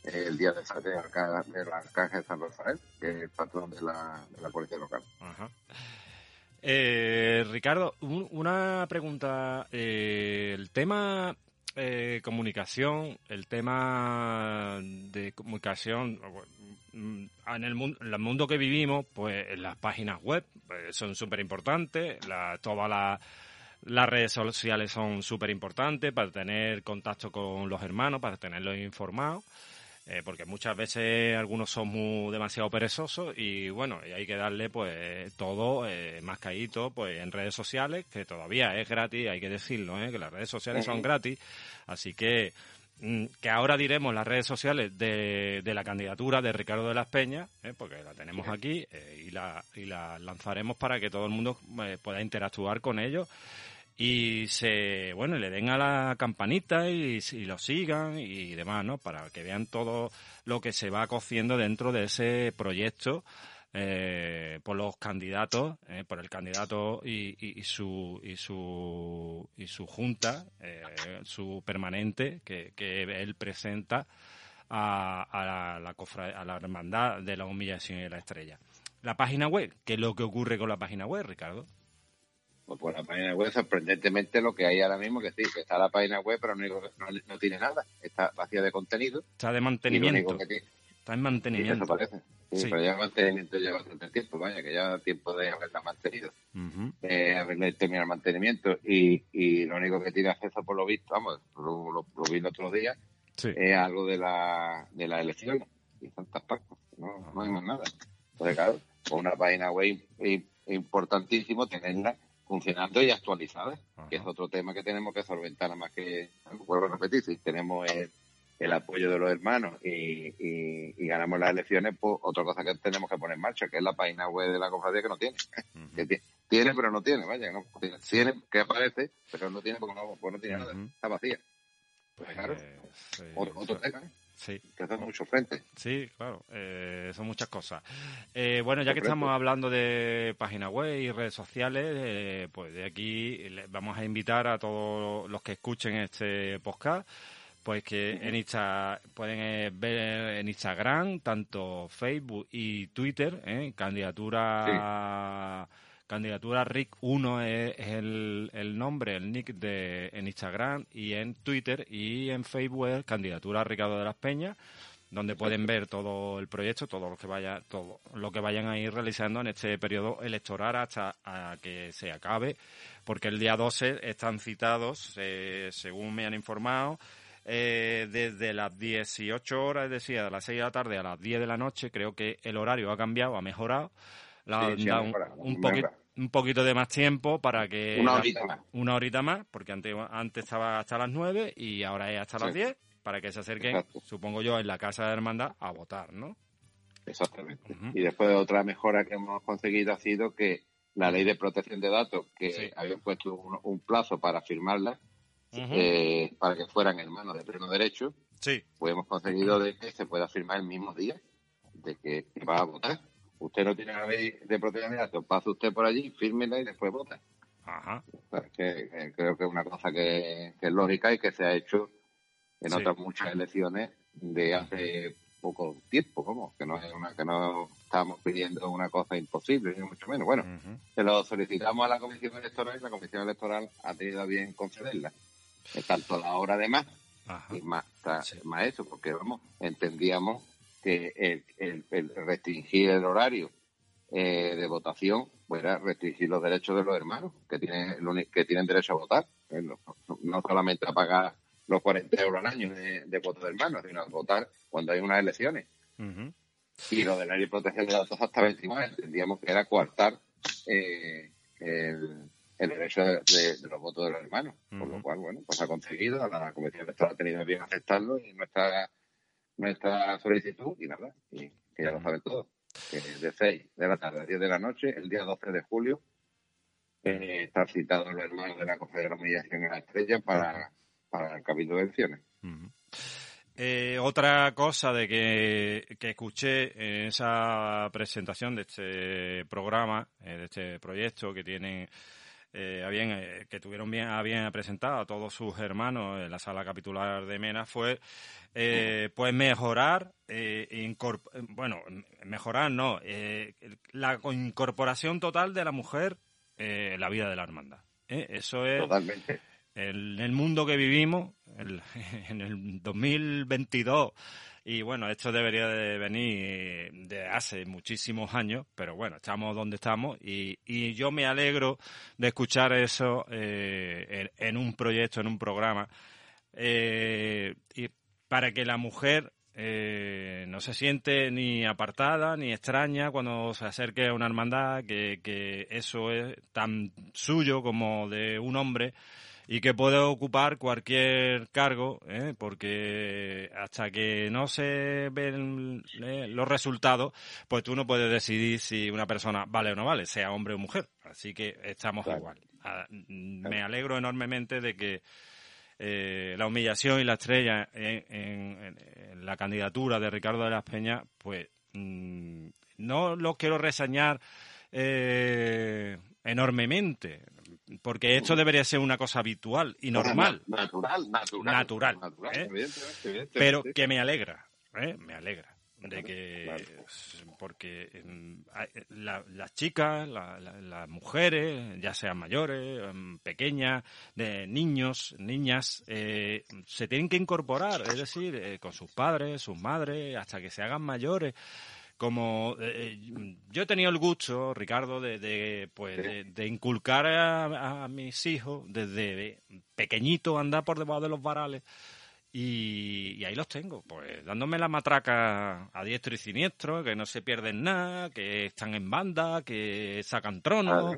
el 0.03 0.37
día 0.37 0.51
de, 0.51 0.61
de, 0.61 0.89
de 0.91 1.65
la 1.65 1.81
caja 1.91 2.17
de 2.17 2.23
San 2.23 2.39
Rafael 2.39 2.79
que 2.99 3.09
es 3.09 3.23
el 3.23 3.29
patrón 3.29 3.69
de 3.71 3.81
la, 3.81 4.25
de 4.29 4.41
la 4.41 4.49
policía 4.49 4.77
local 4.77 5.03
Ajá. 5.19 5.49
Eh, 6.67 7.45
Ricardo, 7.51 7.93
una 8.01 8.87
pregunta. 8.89 9.67
Eh, 9.71 10.51
el 10.55 10.71
tema 10.71 11.37
eh, 11.75 12.21
comunicación, 12.23 13.17
el 13.27 13.47
tema 13.47 14.79
de 14.81 15.33
comunicación, 15.33 16.19
mm, 16.93 17.25
en 17.47 17.63
el, 17.63 17.75
mundo, 17.75 17.97
en 18.01 18.13
el 18.13 18.19
mundo 18.19 18.47
que 18.47 18.57
vivimos, 18.57 19.05
pues 19.13 19.59
las 19.59 19.75
páginas 19.75 20.21
web 20.23 20.45
pues, 20.67 20.95
son 20.95 21.15
súper 21.15 21.41
importantes, 21.41 22.17
todas 22.61 23.19
las 23.81 24.09
redes 24.09 24.31
sociales 24.31 24.91
son 24.91 25.21
súper 25.21 25.49
importantes 25.49 26.13
para 26.13 26.31
tener 26.31 26.81
contacto 26.83 27.31
con 27.31 27.67
los 27.67 27.81
hermanos, 27.83 28.21
para 28.21 28.37
tenerlos 28.37 28.77
informados. 28.77 29.43
Eh, 30.07 30.21
porque 30.23 30.45
muchas 30.45 30.77
veces 30.77 31.35
algunos 31.35 31.71
son 31.71 31.87
muy 31.87 32.31
demasiado 32.31 32.69
perezosos 32.69 33.35
y 33.35 33.69
bueno, 33.71 33.99
y 34.07 34.11
hay 34.11 34.27
que 34.27 34.35
darle 34.35 34.69
pues 34.69 35.33
todo 35.35 35.87
eh, 35.89 36.19
más 36.21 36.37
caído 36.37 36.91
pues 36.91 37.19
en 37.19 37.31
redes 37.31 37.55
sociales, 37.55 38.05
que 38.13 38.23
todavía 38.23 38.79
es 38.79 38.87
gratis, 38.87 39.27
hay 39.27 39.39
que 39.39 39.49
decirlo, 39.49 39.99
¿eh? 39.99 40.11
que 40.11 40.19
las 40.19 40.31
redes 40.31 40.47
sociales 40.47 40.85
son 40.85 41.01
gratis, 41.01 41.39
así 41.87 42.13
que 42.13 42.53
mm, 42.99 43.25
que 43.41 43.49
ahora 43.49 43.77
diremos 43.77 44.13
las 44.13 44.27
redes 44.27 44.45
sociales 44.45 44.95
de, 44.95 45.61
de 45.63 45.73
la 45.73 45.83
candidatura 45.83 46.39
de 46.39 46.53
Ricardo 46.53 46.87
de 46.87 46.93
las 46.93 47.07
Peñas, 47.07 47.49
¿eh? 47.63 47.73
porque 47.75 48.03
la 48.03 48.13
tenemos 48.13 48.47
aquí 48.47 48.85
y, 49.25 49.31
la, 49.31 49.65
y 49.73 49.85
la 49.85 50.19
lanzaremos 50.19 50.77
para 50.77 50.99
que 50.99 51.09
todo 51.09 51.25
el 51.25 51.31
mundo 51.31 51.57
pueda 52.03 52.21
interactuar 52.21 52.79
con 52.79 52.99
ellos 52.99 53.27
y 53.97 54.47
se 54.47 55.13
bueno 55.13 55.37
le 55.37 55.49
den 55.49 55.69
a 55.69 55.77
la 55.77 56.15
campanita 56.17 56.89
y, 56.89 57.19
lo 57.45 57.57
sigan 57.57 58.19
y 58.19 58.53
demás 58.55 58.83
no 58.83 58.97
para 58.97 59.29
que 59.29 59.43
vean 59.43 59.67
todo 59.67 60.11
lo 60.43 60.59
que 60.59 60.73
se 60.73 60.89
va 60.89 61.07
cociendo 61.07 61.57
dentro 61.57 61.91
de 61.91 62.03
ese 62.03 62.53
proyecto 62.55 63.23
eh, 63.73 64.59
por 64.63 64.75
los 64.75 64.97
candidatos 64.97 65.77
eh, 65.87 66.03
por 66.07 66.19
el 66.19 66.29
candidato 66.29 67.01
y, 67.05 67.61
su 67.63 68.19
y 68.23 68.35
su 68.37 69.49
y 69.57 69.67
su 69.67 69.85
junta 69.85 70.45
eh, 70.59 70.83
su 71.23 71.61
permanente 71.65 72.41
que, 72.43 72.73
que 72.75 73.03
él 73.03 73.35
presenta 73.35 74.07
a, 74.69 75.23
a, 75.23 75.79
la, 75.79 75.95
a 76.35 76.45
la 76.45 76.55
hermandad 76.55 77.21
de 77.21 77.37
la 77.37 77.45
humillación 77.45 77.99
y 77.99 78.09
la 78.09 78.17
estrella. 78.17 78.57
La 79.03 79.15
página 79.15 79.47
web 79.47 79.73
qué 79.83 79.93
es 79.93 79.99
lo 79.99 80.15
que 80.15 80.23
ocurre 80.23 80.57
con 80.57 80.69
la 80.69 80.77
página 80.77 81.05
web 81.05 81.25
Ricardo 81.25 81.65
pues 82.65 82.79
por 82.79 82.93
la 82.93 83.03
página 83.03 83.35
web, 83.35 83.51
sorprendentemente 83.51 84.41
lo 84.41 84.55
que 84.55 84.65
hay 84.65 84.81
ahora 84.81 84.97
mismo, 84.97 85.21
que 85.21 85.31
sí, 85.31 85.43
que 85.53 85.61
está 85.61 85.77
la 85.77 85.89
página 85.89 86.19
web, 86.19 86.39
pero 86.41 86.55
no, 86.55 86.65
no, 87.27 87.37
tiene 87.37 87.59
nada, 87.59 87.85
está 88.01 88.31
vacía 88.35 88.61
de 88.61 88.71
contenido. 88.71 89.23
Está 89.33 89.51
de 89.51 89.61
mantenimiento. 89.61 90.37
está 90.99 91.13
en 91.13 91.21
mantenimiento. 91.21 91.83
eso 91.83 91.85
parece. 91.85 92.21
Sí, 92.51 92.67
pero 92.69 92.81
ya 92.81 92.95
mantenimiento 92.95 93.57
lleva 93.57 93.77
bastante 93.77 94.09
tiempo, 94.09 94.39
vaya, 94.39 94.63
que 94.63 94.73
ya 94.73 94.97
tiempo 94.99 95.35
de 95.35 95.49
haberla 95.49 95.81
mantenido, 95.81 96.31
eh, 97.01 97.35
haberle 97.35 97.73
terminado 97.73 98.03
el 98.03 98.09
mantenimiento 98.09 98.79
y, 98.83 99.23
y 99.31 99.65
lo 99.65 99.75
único 99.75 100.01
que 100.01 100.11
tiene 100.11 100.29
acceso, 100.29 100.63
por 100.63 100.75
lo 100.75 100.85
visto, 100.85 101.13
vamos, 101.13 101.41
lo, 101.57 101.91
lo, 101.91 102.23
vi 102.31 102.37
el 102.37 102.45
otro 102.45 102.71
día, 102.71 102.95
es 103.43 103.75
algo 103.75 104.05
de 104.05 104.17
la, 104.17 104.87
de 104.91 105.07
las 105.07 105.21
elecciones 105.21 105.67
y 105.99 106.07
tantas 106.09 106.43
partes, 106.43 106.77
no, 106.97 107.31
no 107.33 107.41
hay 107.41 107.49
más 107.49 107.63
nada. 107.63 107.83
Entonces, 108.31 108.55
claro, 108.55 108.79
con 109.09 109.19
una 109.19 109.35
página 109.35 109.71
web 109.71 109.99
importantísimo 110.67 111.67
tenerla 111.67 112.15
funcionando 112.45 113.01
y 113.01 113.11
actualizadas, 113.11 113.79
que 114.09 114.17
es 114.17 114.21
otro 114.25 114.47
tema 114.47 114.73
que 114.73 114.83
tenemos 114.83 115.13
que 115.13 115.23
solventar, 115.23 115.75
más 115.75 115.91
que, 115.91 116.29
vuelvo 116.65 116.85
a 116.85 116.89
repetir, 116.89 117.23
si 117.23 117.37
tenemos 117.37 117.87
el, 118.59 118.73
apoyo 118.73 119.09
de 119.09 119.19
los 119.19 119.31
hermanos 119.31 119.73
y, 119.83 120.33
y, 120.39 121.07
ganamos 121.07 121.39
las 121.39 121.51
elecciones, 121.51 121.95
pues 121.99 122.17
otra 122.21 122.43
cosa 122.43 122.63
que 122.63 122.75
tenemos 122.75 123.09
que 123.09 123.17
poner 123.17 123.35
en 123.35 123.41
marcha, 123.41 123.67
que 123.67 123.77
es 123.77 123.83
la 123.83 123.93
página 123.93 124.27
web 124.29 124.51
de 124.51 124.59
la 124.59 124.69
cofradía 124.69 125.01
que 125.01 125.09
no 125.09 125.17
tiene. 125.17 125.37
que 125.95 126.21
tiene, 126.47 126.73
pero 126.75 126.91
no 126.91 127.01
tiene, 127.01 127.25
vaya, 127.25 127.51
no 127.51 127.65
tiene, 128.09 128.33
que 128.51 128.59
aparece, 128.59 129.11
pero 129.31 129.49
no 129.49 129.61
tiene 129.61 129.79
porque 129.79 129.95
no, 129.95 130.15
pues 130.19 130.33
no 130.33 130.39
tiene 130.39 130.57
nada, 130.57 130.73
está 130.73 131.07
vacía. 131.07 131.39
Pues 132.15 132.29
claro, 132.29 132.55
pues, 132.55 133.51
otro, 133.55 133.77
tema, 133.77 133.99
¿eh? 133.99 134.09
Sí. 134.35 134.61
Que 134.75 134.83
hace 134.83 134.97
mucho 134.97 135.25
frente. 135.25 135.63
Sí, 135.75 136.09
claro. 136.17 136.43
Eh, 136.51 137.11
son 137.15 137.25
muchas 137.25 137.47
cosas. 137.47 137.81
Eh, 138.33 138.61
bueno, 138.63 138.83
ya 138.83 138.93
que 138.93 138.99
estamos 138.99 139.29
hablando 139.29 139.69
de 139.69 140.35
página 140.37 140.69
web 140.69 140.99
y 140.99 141.11
redes 141.11 141.33
sociales, 141.33 141.85
eh, 141.97 142.47
pues 142.51 142.73
de 142.73 142.85
aquí 142.85 143.47
vamos 143.69 143.97
a 143.97 144.03
invitar 144.03 144.47
a 144.47 144.59
todos 144.59 145.29
los 145.29 145.41
que 145.41 145.53
escuchen 145.53 145.95
este 145.95 146.59
podcast 146.59 147.07
pues 147.63 147.83
que 147.83 148.19
en 148.21 148.35
Insta, 148.35 149.01
pueden 149.15 149.79
ver 149.79 150.37
en 150.37 150.47
Instagram, 150.47 151.19
tanto 151.21 151.87
Facebook 151.89 152.47
y 152.51 152.85
Twitter, 152.87 153.41
¿eh? 153.43 153.73
candidatura 153.75 155.67
Candidatura 156.07 156.63
RIC 156.63 156.95
1 157.01 157.41
es, 157.41 157.79
el, 157.79 158.51
el, 158.53 158.77
nombre, 158.77 159.15
el 159.15 159.31
nick 159.31 159.53
de, 159.55 160.09
en 160.13 160.27
Instagram 160.27 160.85
y 160.91 161.13
en 161.13 161.33
Twitter 161.35 161.85
y 161.89 162.29
en 162.29 162.43
Facebook 162.43 163.03
Candidatura 163.05 163.63
Ricardo 163.63 163.97
de 163.97 164.05
las 164.05 164.15
Peñas 164.15 164.57
donde 165.15 165.35
pueden 165.35 165.65
ver 165.65 165.87
todo 165.87 166.39
el 166.39 166.47
proyecto, 166.47 166.87
todo 166.87 167.09
lo 167.09 167.15
que 167.15 167.25
vaya, 167.25 167.61
todo 167.67 168.01
lo 168.15 168.31
que 168.31 168.39
vayan 168.39 168.67
a 168.67 168.77
ir 168.77 168.93
realizando 168.93 169.39
en 169.39 169.47
este 169.47 169.77
periodo 169.77 170.21
electoral 170.21 170.75
hasta 170.75 171.15
que 171.61 171.91
se 171.93 172.11
acabe, 172.11 172.57
porque 173.03 173.29
el 173.29 173.39
día 173.39 173.55
12 173.55 173.99
están 174.01 174.39
citados, 174.39 175.13
eh, 175.17 175.69
según 175.71 176.13
me 176.13 176.25
han 176.25 176.33
informado, 176.33 176.99
eh, 177.45 178.07
desde 178.11 178.53
las 178.53 178.77
18 178.77 179.63
horas, 179.63 179.85
es 179.85 179.91
decir, 179.91 180.21
de 180.21 180.29
las 180.29 180.43
6 180.43 180.57
de 180.57 180.63
la 180.63 180.71
tarde 180.71 180.97
a 180.97 181.03
las 181.03 181.19
10 181.19 181.39
de 181.39 181.47
la 181.47 181.57
noche, 181.57 181.91
creo 181.91 182.13
que 182.13 182.39
el 182.43 182.57
horario 182.57 182.91
ha 182.91 182.97
cambiado, 182.97 183.37
ha 183.37 183.41
mejorado, 183.41 183.91
un, 184.47 185.61
poquito, 185.61 185.89
un 186.17 186.29
poquito 186.29 186.63
de 186.63 186.73
más 186.73 186.87
tiempo 186.87 187.39
para 187.39 187.67
que... 187.67 187.97
Una 187.99 188.13
horita 188.13 188.45
más. 188.45 188.59
Una 188.73 188.95
horita 188.95 189.21
más, 189.21 189.45
porque 189.49 189.71
antes, 189.71 189.95
antes 190.09 190.43
estaba 190.43 190.79
hasta 190.79 190.97
las 190.97 191.09
9 191.09 191.53
y 191.55 191.83
ahora 191.83 192.11
es 192.11 192.19
hasta 192.19 192.39
las 192.39 192.53
10, 192.53 192.77
para 193.03 193.21
que 193.21 193.31
se 193.31 193.39
acerquen, 193.39 193.85
supongo 194.03 194.41
yo, 194.41 194.59
en 194.59 194.67
la 194.67 194.77
Casa 194.77 195.07
de 195.07 195.13
Hermandad 195.13 195.55
a 195.59 195.71
votar, 195.71 196.13
¿no? 196.13 196.37
Exactamente. 197.05 197.75
Y 197.93 198.01
después 198.01 198.35
otra 198.35 198.63
mejora 198.63 199.05
que 199.05 199.15
hemos 199.15 199.43
conseguido 199.43 199.93
ha 199.93 199.97
sido 199.97 200.33
que 200.33 200.63
la 200.95 201.11
ley 201.11 201.23
de 201.23 201.35
protección 201.35 201.79
de 201.79 201.89
datos, 201.89 202.25
que 202.37 202.71
había 202.75 202.97
puesto 202.97 203.35
un, 203.35 203.79
plazo 203.79 204.19
para 204.19 204.41
firmarla, 204.41 204.99
eh, 205.51 206.33
para 206.39 206.55
que 206.55 206.65
fueran 206.65 206.99
hermanos 206.99 207.37
de 207.37 207.43
pleno 207.43 207.67
derecho, 207.67 208.13
sí. 208.39 208.63
pues 208.77 208.93
hemos 208.93 209.07
conseguido 209.07 209.59
de 209.59 209.77
que 209.77 209.91
se 209.91 210.05
pueda 210.05 210.27
firmar 210.27 210.57
el 210.57 210.65
mismo 210.65 210.93
día 210.93 211.21
de 211.73 211.95
que 211.97 212.25
va 212.47 212.57
a 212.57 212.63
votar 212.63 212.99
usted 213.39 213.63
no 213.63 213.75
tiene 213.75 213.93
la 213.93 214.07
ley 214.07 214.37
de 214.45 214.59
protección 214.59 214.91
de 214.91 214.97
datos, 214.97 215.25
pasa 215.25 215.49
usted 215.49 215.73
por 215.73 215.85
allí, 215.85 216.11
fírmela 216.11 216.59
y 216.59 216.63
después 216.63 216.91
vota. 216.91 217.19
Ajá. 217.65 218.03
que, 218.55 219.11
creo 219.15 219.35
que 219.35 219.43
es 219.43 219.49
una 219.49 219.63
cosa 219.63 219.91
que, 219.91 220.53
es 220.59 220.71
lógica 220.71 221.11
y 221.13 221.19
que 221.19 221.31
se 221.31 221.43
ha 221.43 221.53
hecho 221.53 221.89
en 222.61 222.73
otras 222.73 222.97
muchas 222.97 223.33
elecciones 223.33 223.91
de 224.13 224.53
hace 224.53 225.15
poco 225.41 225.75
tiempo, 225.89 226.23
como 226.23 226.55
que 226.57 226.65
no 226.65 226.77
es 226.77 226.91
una 226.93 227.15
que 227.15 227.25
no 227.25 227.69
estamos 227.83 228.19
pidiendo 228.21 228.69
una 228.71 228.89
cosa 228.89 229.15
imposible 229.17 229.75
ni 229.77 229.83
mucho 229.83 230.07
menos. 230.07 230.25
Bueno, 230.25 230.43
se 230.93 231.03
lo 231.03 231.23
solicitamos 231.23 231.85
a 231.85 231.89
la 231.89 231.99
Comisión 231.99 232.35
Electoral 232.35 232.77
y 232.79 232.83
la 232.83 232.89
Comisión 232.89 233.23
Electoral 233.23 233.69
ha 233.83 233.93
tenido 233.93 234.21
a 234.21 234.25
bien 234.25 234.53
concederla. 234.53 235.11
Es 235.73 235.85
tanto 235.85 236.19
la 236.19 236.33
hora 236.37 236.57
de 236.57 236.67
más 236.67 236.85
y 237.51 237.61
más, 237.61 237.85
más 238.43 238.67
eso, 238.67 238.85
porque 238.85 239.13
vamos, 239.13 239.41
entendíamos 239.59 240.43
que 240.85 241.43
el, 241.57 242.11
restringir 242.15 242.91
el 242.91 243.05
horario 243.05 243.49
eh, 244.11 244.55
de 244.55 244.67
votación 244.67 245.27
fuera 245.47 245.79
restringir 245.79 246.29
los 246.29 246.43
derechos 246.43 246.75
de 246.77 246.83
los 246.83 246.95
hermanos 246.95 247.33
que 247.49 247.57
tienen 247.57 247.97
que 248.31 248.45
tienen 248.45 248.67
derecho 248.67 248.93
a 248.93 248.97
votar, 248.97 249.27
eh, 249.49 249.63
no, 249.63 250.41
solamente 250.47 250.85
a 250.87 250.93
pagar 250.93 251.35
los 251.65 251.81
40 251.81 252.21
euros 252.21 252.39
al 252.39 252.45
año 252.45 252.75
de, 252.75 253.19
voto 253.23 253.47
de 253.47 253.53
hermanos, 253.53 253.81
sino 253.87 254.01
a 254.01 254.05
votar 254.05 254.47
cuando 254.69 254.91
hay 254.91 254.99
unas 254.99 255.19
elecciones. 255.19 255.65
Y 256.91 257.03
lo 257.03 257.17
de 257.17 257.25
la 257.25 257.33
ley 257.33 257.45
de 257.45 257.49
protección 257.49 257.87
de 257.87 257.93
datos 257.93 258.21
hasta 258.21 258.41
29 258.43 258.85
entendíamos 258.85 259.39
que 259.39 259.51
era 259.51 259.65
coartar 259.65 260.19
eh, 260.67 261.31
el, 261.59 262.29
derecho 262.59 263.01
de, 263.01 263.57
los 263.67 263.81
votos 263.81 264.05
de 264.05 264.11
los 264.11 264.21
hermanos. 264.21 264.53
Por 264.69 264.87
lo 264.87 265.01
cual, 265.01 265.17
bueno, 265.17 265.41
pues 265.47 265.59
ha 265.61 265.67
conseguido, 265.67 266.27
la 266.27 266.53
Comisión 266.53 266.83
Electoral 266.83 267.13
ha 267.13 267.17
tenido 267.17 267.43
bien 267.43 267.63
aceptarlo 267.63 268.19
y 268.19 268.33
nuestra, 268.33 268.87
nuestra 269.57 270.17
solicitud 270.19 270.75
y 270.79 270.87
nada, 270.87 271.13
y 271.31 271.49
que 271.75 271.83
ya 271.83 271.91
lo 271.91 272.01
saben 272.01 272.21
todos. 272.21 272.47
Que 272.91 272.97
de 272.97 273.31
6 273.31 273.75
de 273.75 273.87
la 273.87 273.97
tarde 273.97 274.21
a 274.21 274.25
10 274.25 274.39
de 274.39 274.47
la 274.47 274.59
noche, 274.59 274.93
el 274.95 275.07
día 275.09 275.23
12 275.23 275.51
de 275.51 275.61
julio, 275.61 276.01
eh, 277.03 277.43
están 277.43 277.67
citados 277.67 278.13
los 278.13 278.23
hermanos 278.23 278.57
de 278.57 278.65
la 278.65 278.77
Confederación 278.77 279.61
de 279.61 279.69
la 279.69 279.77
Estrella 279.77 280.19
para, 280.19 280.71
para 281.09 281.37
el 281.37 281.43
capítulo 281.43 281.77
de 281.77 281.83
elecciones. 281.83 282.19
Eh, 283.55 283.97
otra 284.01 284.53
cosa 284.53 284.91
de 284.91 285.07
que, 285.07 285.95
que, 285.97 286.09
escuché 286.09 286.73
en 286.73 287.07
esa 287.07 287.89
presentación 287.93 288.55
de 288.55 288.63
este 288.63 289.45
programa, 289.45 290.09
eh, 290.19 290.37
de 290.37 290.43
este 290.45 290.79
proyecto 290.79 291.33
que 291.33 291.43
tienen 291.43 291.87
eh, 292.55 293.45
que 293.49 293.59
tuvieron 293.59 293.91
bien 293.91 294.07
a 294.07 294.21
bien 294.21 294.51
presentado 294.51 294.99
a 294.99 295.05
todos 295.05 295.33
sus 295.33 295.59
hermanos 295.59 296.21
en 296.21 296.31
la 296.31 296.39
sala 296.39 296.63
capitular 296.63 297.25
de 297.25 297.39
Mena 297.39 297.65
fue 297.65 297.99
pues 298.53 299.33
mejorar 299.33 300.13
bueno 301.49 301.81
mejorar 302.23 302.71
no 302.71 302.99
la 303.91 304.19
incorporación 304.31 305.19
total 305.19 305.53
de 305.53 305.65
la 305.65 305.71
mujer 305.71 306.17
en 306.57 306.99
la 306.99 307.09
vida 307.09 307.29
de 307.29 307.35
la 307.35 307.43
hermandad 307.43 307.79
eso 308.07 308.65
es 308.65 308.81
totalmente. 308.81 309.41
en 309.73 310.19
el 310.19 310.31
mundo 310.31 310.65
que 310.65 310.77
vivimos, 310.77 311.33
en 311.57 312.41
el 312.41 312.81
2022, 312.83 314.11
y 314.67 314.81
bueno, 314.81 315.07
esto 315.11 315.31
debería 315.31 315.67
de 315.67 315.99
venir 315.99 317.07
de 317.07 317.27
hace 317.27 317.65
muchísimos 317.65 318.33
años, 318.33 318.65
pero 318.73 318.95
bueno, 318.95 319.17
estamos 319.17 319.55
donde 319.55 319.75
estamos 319.75 320.17
y, 320.19 320.57
y 320.65 320.95
yo 320.95 321.11
me 321.11 321.27
alegro 321.27 321.77
de 322.17 322.29
escuchar 322.29 322.73
eso 322.73 323.27
eh, 323.29 324.31
en, 324.37 324.57
un 324.57 324.73
proyecto, 324.73 325.21
en 325.21 325.27
un 325.27 325.37
programa, 325.37 325.87
eh, 326.53 327.53
y 327.75 327.89
para 328.27 328.53
que 328.53 328.65
la 328.65 328.77
mujer 328.77 329.31
eh, 329.53 330.45
no 330.47 330.59
se 330.59 330.73
siente 330.73 331.29
ni 331.29 331.63
apartada 331.63 332.35
ni 332.35 332.51
extraña 332.51 333.11
cuando 333.11 333.53
se 333.53 333.65
acerque 333.65 334.07
a 334.07 334.13
una 334.13 334.25
hermandad, 334.25 334.83
que, 334.83 335.19
que 335.21 335.67
eso 335.69 336.11
es 336.11 336.37
tan 336.53 336.91
suyo 337.13 337.61
como 337.61 338.09
de 338.09 338.39
un 338.39 338.55
hombre 338.55 338.95
y 339.47 339.61
que 339.61 339.73
puede 339.73 339.97
ocupar 339.97 340.57
cualquier 340.57 341.49
cargo, 341.49 341.99
¿eh? 342.07 342.33
porque 342.37 343.49
hasta 343.55 343.91
que 343.91 344.29
no 344.31 344.47
se 344.47 345.09
ven 345.11 345.83
¿eh? 346.01 346.27
los 346.27 346.47
resultados, 346.47 347.13
pues 347.47 347.63
tú 347.63 347.75
no 347.75 347.85
puedes 347.85 348.11
decidir 348.11 348.59
si 348.59 348.89
una 348.89 349.05
persona 349.05 349.45
vale 349.47 349.71
o 349.71 349.75
no 349.75 349.85
vale, 349.85 350.05
sea 350.05 350.31
hombre 350.31 350.55
o 350.55 350.57
mujer. 350.57 350.87
Así 351.03 351.33
que 351.33 351.57
estamos 351.63 352.07
igual. 352.07 352.39
Ah, 352.63 352.87
me 352.89 353.61
alegro 353.61 353.97
enormemente 353.97 354.59
de 354.59 354.75
que 354.75 355.03
eh, 355.77 356.35
la 356.37 356.47
humillación 356.47 356.99
y 356.99 357.03
la 357.03 357.13
estrella 357.13 357.69
en, 357.73 358.75
la 359.23 359.37
candidatura 359.37 359.99
de 359.99 360.09
Ricardo 360.09 360.43
de 360.43 360.49
las 360.49 360.63
Peñas, 360.63 361.03
pues 361.17 361.47
mm, 361.73 362.47
no 362.77 363.15
lo 363.15 363.37
quiero 363.37 363.57
reseñar 363.57 364.19
enormemente 366.23 367.21
porque 367.81 368.17
esto 368.17 368.35
debería 368.35 368.63
ser 368.63 368.79
una 368.79 368.97
cosa 368.97 369.19
habitual 369.19 369.75
y 369.81 369.91
normal. 369.91 370.43
Natural, 370.47 371.09
natural. 371.09 371.99
Natural. 371.99 371.99
¿eh? 372.33 373.27
Pero 373.33 373.63
que 373.63 373.87
me 373.87 373.99
alegra, 373.99 374.47
¿eh? 374.75 374.95
me 374.97 375.13
alegra 375.13 375.55
de 375.77 376.03
que 376.03 376.55
porque 377.37 377.89
em, 377.93 378.43
las 378.89 379.53
chicas 379.53 380.07
las 380.07 380.89
mujeres 380.89 381.79
ya 381.79 381.93
sean 381.93 382.17
mayores 382.17 382.81
em, 382.81 383.19
pequeñas 383.19 383.83
de 384.15 384.47
niños 384.47 385.15
niñas 385.19 385.83
eh, 385.87 386.43
se 386.65 386.87
tienen 386.87 387.09
que 387.09 387.17
incorporar 387.17 387.81
es 387.81 387.97
decir 387.97 388.59
con 388.59 388.73
sus 388.73 388.89
padres 388.91 389.43
sus 389.43 389.57
madres 389.57 390.15
hasta 390.17 390.41
que 390.41 390.49
se 390.49 390.63
hagan 390.63 390.81
mayores 390.81 391.35
como 391.97 392.55
eh, 392.59 392.99
eh, 392.99 393.37
yo 393.49 393.63
he 393.63 393.65
tenido 393.65 393.89
el 393.89 393.97
gusto, 393.97 394.53
Ricardo, 394.53 394.99
de, 394.99 395.19
de 395.19 395.69
pues 395.73 395.97
de, 396.35 396.47
inculcar 396.47 397.05
a, 397.07 397.87
mis 397.87 398.25
hijos 398.25 398.63
desde 398.67 399.39
pequeñito 399.75 400.37
andar 400.37 400.63
por 400.63 400.77
debajo 400.77 401.01
de 401.01 401.09
los 401.09 401.21
varales 401.21 401.63
y, 402.37 403.23
ahí 403.23 403.33
los 403.33 403.47
tengo, 403.47 403.81
pues 403.83 404.25
dándome 404.25 404.59
la 404.59 404.67
matraca 404.67 405.69
a 405.71 405.83
diestro 405.85 406.15
y 406.15 406.17
siniestro, 406.17 406.83
que 406.83 406.93
no 406.93 407.05
se 407.05 407.21
pierden 407.21 407.63
nada, 407.63 408.09
que 408.09 408.47
están 408.47 408.75
en 408.75 408.89
banda, 408.89 409.41
que 409.41 410.01
sacan 410.03 410.41
tronos 410.41 410.97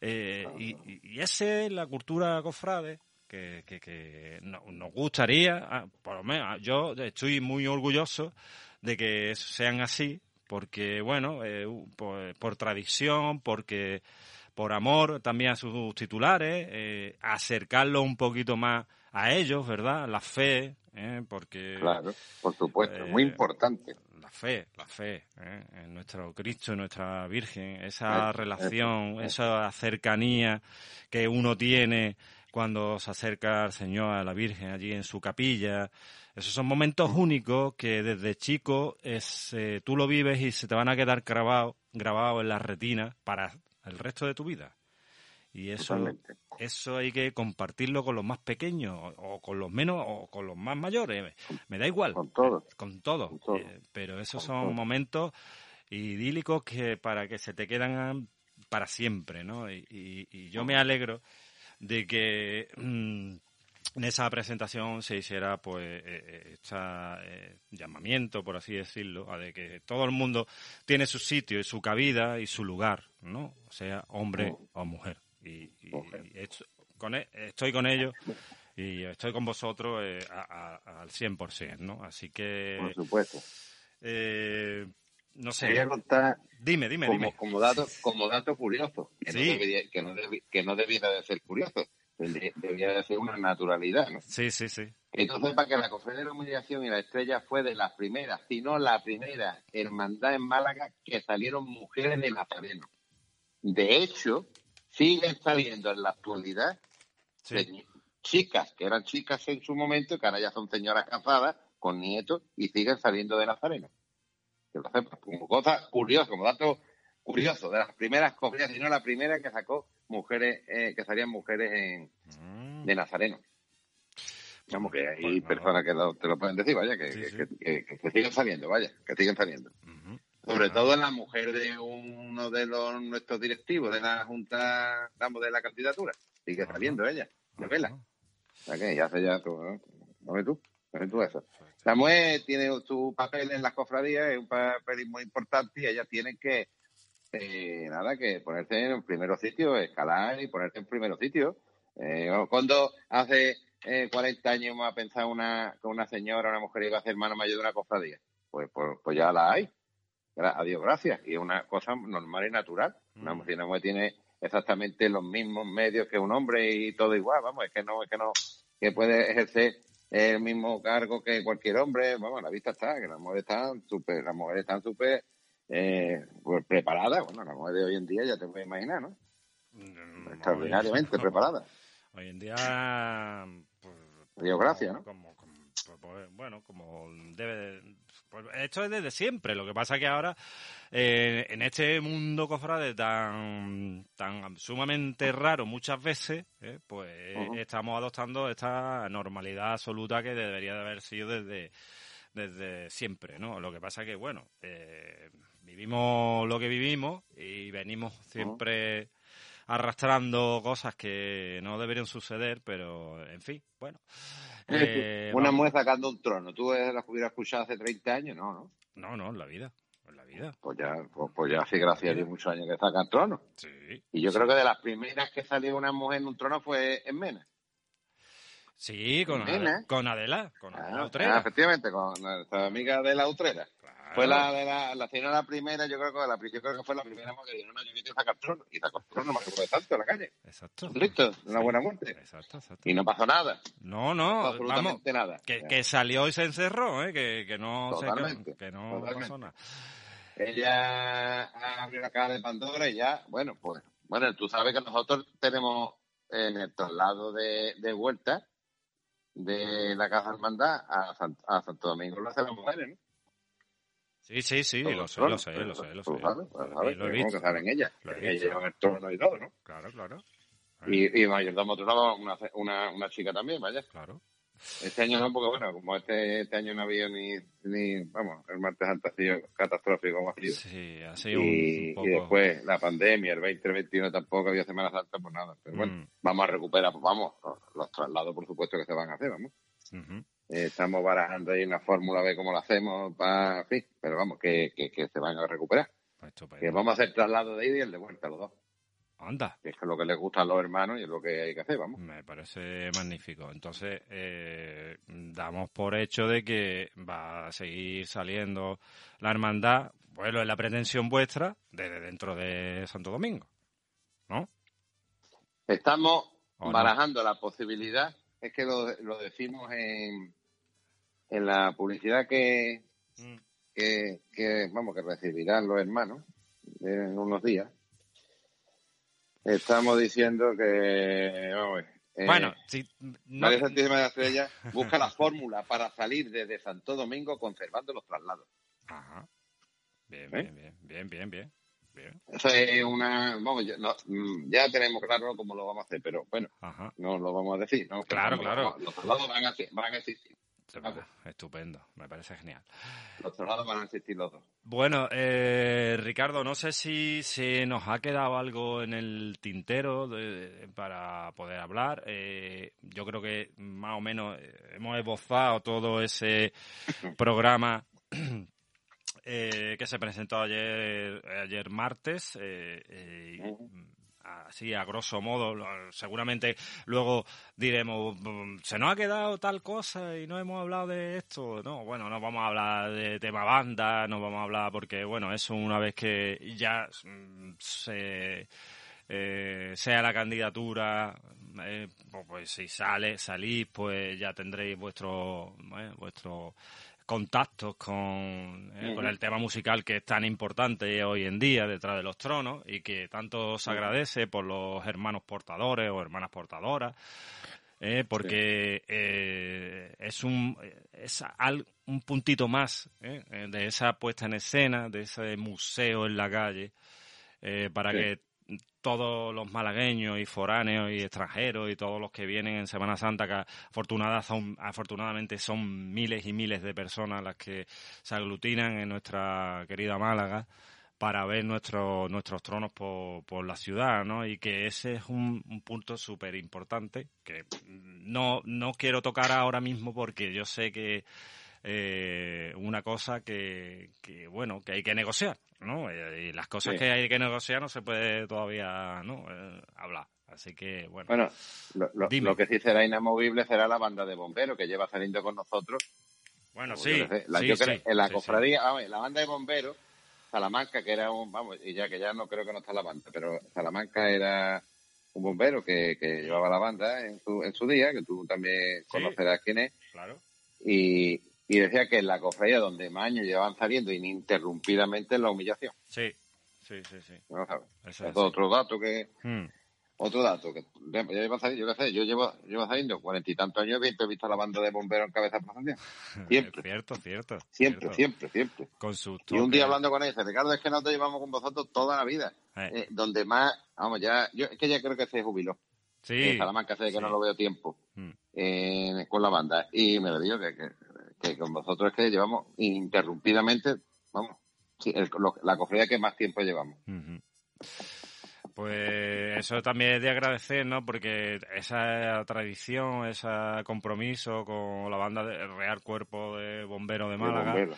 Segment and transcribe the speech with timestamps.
[0.00, 3.00] eh, y, y esa es la cultura cofrade.
[3.26, 8.32] Que, que, que nos gustaría, ah, por lo menos yo estoy muy orgulloso
[8.80, 14.02] de que sean así, porque, bueno, eh, por, tradición, porque
[14.54, 20.08] por amor también a sus titulares, eh, acercarlo un poquito más a ellos, ¿verdad?
[20.08, 21.22] La fe, ¿eh?
[21.28, 21.76] porque...
[21.78, 23.94] Claro, por supuesto, muy importante.
[24.20, 25.24] La fe, la fe,
[25.74, 30.60] en nuestro Cristo, en nuestra Virgen, esa relación, esa cercanía
[31.10, 32.16] que uno tiene
[32.50, 35.90] cuando se acerca al Señor, a la Virgen, allí en su capilla,
[36.38, 40.74] esos son momentos únicos que desde chico es, eh, tú lo vives y se te
[40.74, 44.76] van a quedar grabados grabado en la retina para el resto de tu vida.
[45.52, 45.98] Y eso,
[46.58, 50.56] eso hay que compartirlo con los más pequeños o con los menos o con los
[50.56, 51.34] más mayores.
[51.68, 52.14] Me da igual.
[52.14, 52.64] Con todos.
[52.76, 53.32] Con todos.
[53.58, 55.32] Eh, pero esos son momentos
[55.90, 58.28] idílicos que para que se te quedan
[58.68, 59.70] para siempre, ¿no?
[59.70, 61.22] Y, yo me alegro
[61.80, 63.36] de que mm,
[63.94, 66.76] en esa presentación se hiciera pues este
[67.70, 70.46] llamamiento por así decirlo a de que todo el mundo
[70.84, 75.70] tiene su sitio y su cabida y su lugar no sea hombre o mujer y,
[76.98, 78.14] con, e, estoy con ellos
[78.76, 82.02] y estoy con vosotros al 100%, ¿no?
[82.04, 82.78] Así que...
[82.80, 83.38] Por supuesto.
[85.34, 85.68] no sé.
[86.60, 87.34] dime, dime, como, dime.
[87.36, 90.14] Como dato, como dato curioso, que, no que, no
[90.50, 94.20] que no debiera de ser curioso debería de ser una naturalidad, ¿no?
[94.20, 94.82] Sí, sí, sí.
[95.12, 98.40] Entonces, para que la Cofradía de la Humillación y la Estrella fue de las primeras,
[98.48, 102.88] si no la primera hermandad en Málaga que salieron mujeres de Nazareno.
[103.62, 104.48] De hecho,
[104.90, 106.78] siguen saliendo en la actualidad
[108.22, 112.42] chicas, que eran chicas en su momento, que ahora ya son señoras casadas, con nietos,
[112.56, 113.88] y siguen saliendo de Nazareno.
[114.74, 116.80] Entonces, pues, como cosa curiosa, como dato
[117.28, 121.28] curioso, de las primeras cofradías, si no la primera que sacó mujeres, eh, que salían
[121.28, 122.10] mujeres en,
[122.40, 122.86] mm.
[122.86, 123.38] de Nazareno.
[124.70, 127.10] Vamos, que hay personas que te lo pueden decir, vaya, que,
[127.60, 129.70] que, siguen saliendo, vaya, que siguen saliendo.
[130.44, 135.50] Sobre todo la mujer de uno de los nuestros directivos de la Junta, damos, de
[135.50, 136.12] la candidatura.
[136.44, 137.92] Sigue saliendo ella, de vela.
[137.92, 139.80] O sea que ya hace ya tú, ¿no?
[140.20, 140.60] ¿No ves tú?
[140.92, 141.44] ¿No ves tú eso?
[141.84, 146.04] La mujer tiene su papel en las cofradías, es un papel muy importante y ella
[146.04, 146.68] tiene que,
[147.32, 151.56] eh, nada, que ponerse en el primer sitio, escalar y ponerse en primer sitio.
[151.96, 156.98] Eh, cuando hace eh, 40 años hemos pensado una, que una señora, una mujer iba
[156.98, 158.18] a ser hermano mayor de una cofradía,
[158.50, 159.68] pues, pues, pues ya la hay.
[160.36, 161.20] Adiós, gracias.
[161.26, 162.94] Y es una cosa normal y natural.
[163.16, 163.40] Una, mm.
[163.40, 167.72] una mujer tiene exactamente los mismos medios que un hombre y todo igual, vamos, es
[167.72, 168.32] que no, es que no,
[168.80, 169.74] que puede ejercer
[170.10, 174.24] el mismo cargo que cualquier hombre, vamos, la vista está, que las mujeres están súper,
[174.24, 175.24] las mujeres están súper
[175.68, 179.16] eh, pues preparadas, bueno, las mujeres de hoy en día ya te puedes imaginar, ¿no?
[179.72, 181.64] Mm, Extraordinariamente preparadas.
[182.14, 183.46] Hoy en día,
[183.80, 183.96] pues,
[184.36, 185.04] Dios gracias, ¿no?
[185.04, 187.82] Como, pues, pues, bueno, como debe
[188.28, 189.54] pues esto es desde siempre.
[189.54, 190.36] Lo que pasa es que ahora,
[190.90, 197.10] eh, en este mundo cofrade tan, tan sumamente raro muchas veces, eh, pues
[197.56, 201.72] estamos adoptando esta normalidad absoluta que debería de haber sido desde,
[202.34, 203.60] desde siempre, ¿no?
[203.60, 205.30] Lo que pasa que, bueno, eh,
[205.68, 209.10] vivimos lo que vivimos y venimos siempre
[209.66, 214.00] arrastrando cosas que no deberían suceder, pero, en fin, bueno.
[214.66, 216.54] Eh, una mujer sacando un trono.
[216.54, 218.36] ¿Tú la hubieras escuchado hace 30 años?
[218.36, 218.70] No, ¿no?
[218.94, 219.70] No, no, en la vida.
[220.08, 220.54] En la vida.
[220.60, 223.42] Pues ya, pues, pues ya sí, gracias a Dios, muchos años que saca el trono.
[223.56, 223.68] Sí.
[224.12, 227.02] Y yo creo que de las primeras que salió una mujer en un trono fue
[227.04, 227.46] en Mena.
[228.74, 231.36] Sí, con, Adela, con Adela, con Adela ah, Utrera.
[231.36, 233.66] Ah, efectivamente, con nuestra amiga de la Utrera.
[234.14, 236.94] Fue la de la, la señora primera, yo creo que la, yo creo que fue
[236.94, 238.64] la primera mujer que yo quiero sacar trono.
[238.70, 240.32] Y trono, no me acuerdo de tanto en la calle.
[240.44, 240.88] Exacto.
[240.94, 242.10] Listo, una buena muerte.
[242.10, 242.88] Exacto, exacto.
[242.88, 243.60] Y no pasó nada.
[243.80, 244.46] No, no.
[244.46, 245.38] absolutamente nada.
[245.44, 247.12] Que, que, salió y se encerró, ¿eh?
[247.12, 249.54] Que, que no, totalmente, que, no pasó nada.
[250.36, 251.44] Ella
[251.82, 255.94] abrió la cara de Pandora y ya, bueno, pues, bueno, tú sabes que nosotros tenemos
[256.30, 258.46] en el traslado de, de vuelta
[259.34, 261.14] de la Casa Hermandad a,
[261.46, 263.07] a Santo Domingo lo hacen las mujeres, ¿no?
[264.28, 266.12] Sí, sí, sí, lo sé, lo sé, lo sé, lo sé.
[266.12, 267.90] Lo he que saben ellas.
[268.20, 269.50] Ellas llevan el trono y todo, ¿no?
[269.62, 270.22] Claro, claro.
[270.86, 273.82] Y, y mayordomo otro lado, una, una, una chica también, vaya.
[273.84, 274.20] Claro.
[274.84, 278.58] Este año no, porque bueno, como este, este año no había ni, ni, vamos, el
[278.58, 280.52] martes antes ha sido catastrófico como ha sido.
[280.52, 282.06] Sí, ha sido y, un poco...
[282.06, 285.56] y después la pandemia, el 2021 tampoco había Semana Santa, pues nada.
[285.62, 286.08] Pero bueno, mm.
[286.20, 287.32] vamos a recuperar, pues vamos,
[287.74, 289.52] los, traslados por supuesto que se van a hacer, vamos.
[290.48, 294.72] Eh, estamos barajando ahí una fórmula, ver cómo lo hacemos, para, fin, pero vamos, que,
[294.74, 295.90] que, se van a recuperar.
[296.18, 298.52] Pues que vamos a hacer traslado de ida y el de vuelta, los dos.
[299.18, 299.58] Anda.
[299.62, 301.60] Que es lo que les gusta a los hermanos y es lo que hay que
[301.60, 302.00] hacer, vamos.
[302.00, 303.50] Me parece magnífico.
[303.50, 308.78] Entonces, eh, damos por hecho de que va a seguir saliendo
[309.18, 313.46] la hermandad, bueno, es la pretensión vuestra, desde dentro de Santo Domingo,
[314.28, 314.48] ¿no?
[315.66, 320.32] Estamos barajando la posibilidad, es que lo, lo decimos en,
[321.30, 322.82] en la publicidad que,
[323.18, 323.36] mm.
[323.74, 326.24] que, que, vamos, que recibirán los hermanos
[326.80, 327.70] en unos días,
[329.44, 331.84] estamos diciendo que, vamos,
[332.18, 333.16] eh, bueno, si no...
[333.26, 338.04] María Santísima de la Estrella busca la fórmula para salir desde Santo Domingo conservando los
[338.06, 338.46] traslados.
[338.88, 339.28] Ajá.
[340.08, 340.42] Bien, ¿Eh?
[340.42, 341.52] bien, bien, bien, bien,
[341.94, 342.22] bien.
[342.26, 346.00] Eso es una, vamos, ya, no, mm, ya tenemos claro cómo lo vamos a hacer,
[346.02, 346.92] pero bueno, Ajá.
[346.96, 348.02] no lo vamos a decir, ¿no?
[348.02, 348.76] Claro, claro.
[348.80, 350.36] Los traslados van a, van a existir.
[351.24, 352.62] Estupendo, me parece genial.
[353.22, 354.42] Los lados van a existir los dos.
[354.64, 360.10] Bueno, eh, Ricardo, no sé si se nos ha quedado algo en el tintero
[360.74, 362.04] para poder hablar.
[362.06, 366.52] Eh, yo creo que más o menos eh, hemos esbozado todo ese
[367.16, 372.38] programa que se presentó ayer, ayer martes
[374.46, 375.54] así a grosso modo,
[375.90, 377.24] seguramente luego
[377.56, 381.62] diremos, mm, se nos ha quedado tal cosa y no hemos hablado de esto.
[381.62, 385.32] No, bueno, no vamos a hablar de tema banda, no vamos a hablar porque, bueno,
[385.32, 388.48] eso una vez que ya mm, se...
[389.10, 391.18] Eh, sea la candidatura,
[391.62, 396.54] eh, pues, pues si sale, salís, pues ya tendréis vuestro, eh, vuestro
[397.08, 401.96] contactos con, eh, con el tema musical que es tan importante hoy en día detrás
[401.96, 406.94] de los tronos y que tanto se agradece por los hermanos portadores o hermanas portadoras.
[407.80, 410.58] Eh, porque eh, es un
[410.92, 411.24] es
[411.86, 416.72] un puntito más de esa puesta en escena de ese museo en la calle
[417.72, 418.18] para que
[418.96, 423.28] todos los malagueños y foráneos y extranjeros y todos los que vienen en Semana Santa,
[423.28, 423.44] que
[424.22, 427.66] son, afortunadamente son miles y miles de personas las que
[428.02, 430.46] se aglutinan en nuestra querida Málaga
[430.96, 434.26] para ver nuestros nuestros tronos por, por, la ciudad, ¿no?
[434.26, 439.92] Y que ese es un, punto súper importante que no, no quiero tocar ahora mismo
[439.92, 441.04] porque yo sé que
[441.64, 445.90] eh, una cosa que, que, bueno, que hay que negociar, ¿no?
[445.90, 449.24] Eh, y las cosas que hay que negociar no se puede todavía, ¿no?
[449.30, 450.06] Eh, hablar.
[450.28, 451.06] Así que, bueno.
[451.08, 451.30] Bueno,
[451.94, 455.82] lo, que sí será inamovible será la banda de bomberos que lleva saliendo con nosotros.
[456.52, 457.00] Bueno, sí.
[457.00, 459.76] en la cofradía, la banda de bomberos,
[460.30, 462.82] Salamanca, que era un, vamos, y ya que ya no creo que no está la
[462.82, 464.62] banda, pero Salamanca era
[465.14, 468.84] un bombero que, que llevaba la banda en su, en su día, que tú también
[468.88, 469.72] conocerás quién es.
[469.92, 470.18] Claro.
[470.64, 475.30] Y, y decía que en la cofradía donde más años llevaban saliendo ininterrumpidamente en la
[475.30, 475.72] humillación.
[475.86, 476.12] Sí,
[476.60, 477.14] sí, sí, sí.
[477.86, 479.08] es otro dato que...
[479.22, 479.46] Hmm.
[480.00, 483.64] Otro dato, que yo, llevo, yo qué sé, yo llevo, llevo saliendo cuarenta y tantos
[483.64, 485.76] años y he visto a la banda de bomberos en cabeza de
[486.28, 486.62] Siempre.
[486.62, 487.38] cierto, cierto.
[487.50, 488.68] Siempre, siempre, siempre.
[488.78, 491.72] Con su y un día hablando con él, Ricardo, es que nosotros llevamos con vosotros
[491.72, 492.32] toda la vida.
[492.54, 492.70] Eh.
[492.74, 495.58] Eh, donde más, vamos, ya, yo es que ya creo que se jubiló.
[496.02, 496.28] Sí.
[496.28, 498.10] En Salamanca sé que no lo veo tiempo hmm.
[498.34, 499.66] eh, con la banda.
[499.72, 500.70] Y me lo digo que, que
[501.20, 503.76] que con vosotros es que llevamos interrumpidamente,
[504.12, 504.36] vamos,
[505.42, 506.78] la cofradía que más tiempo llevamos.
[508.54, 510.84] Pues eso también es de agradecer, ¿no?
[510.84, 513.28] Porque esa tradición, ese
[513.64, 517.68] compromiso con la banda de Real Cuerpo de Bomberos de Málaga,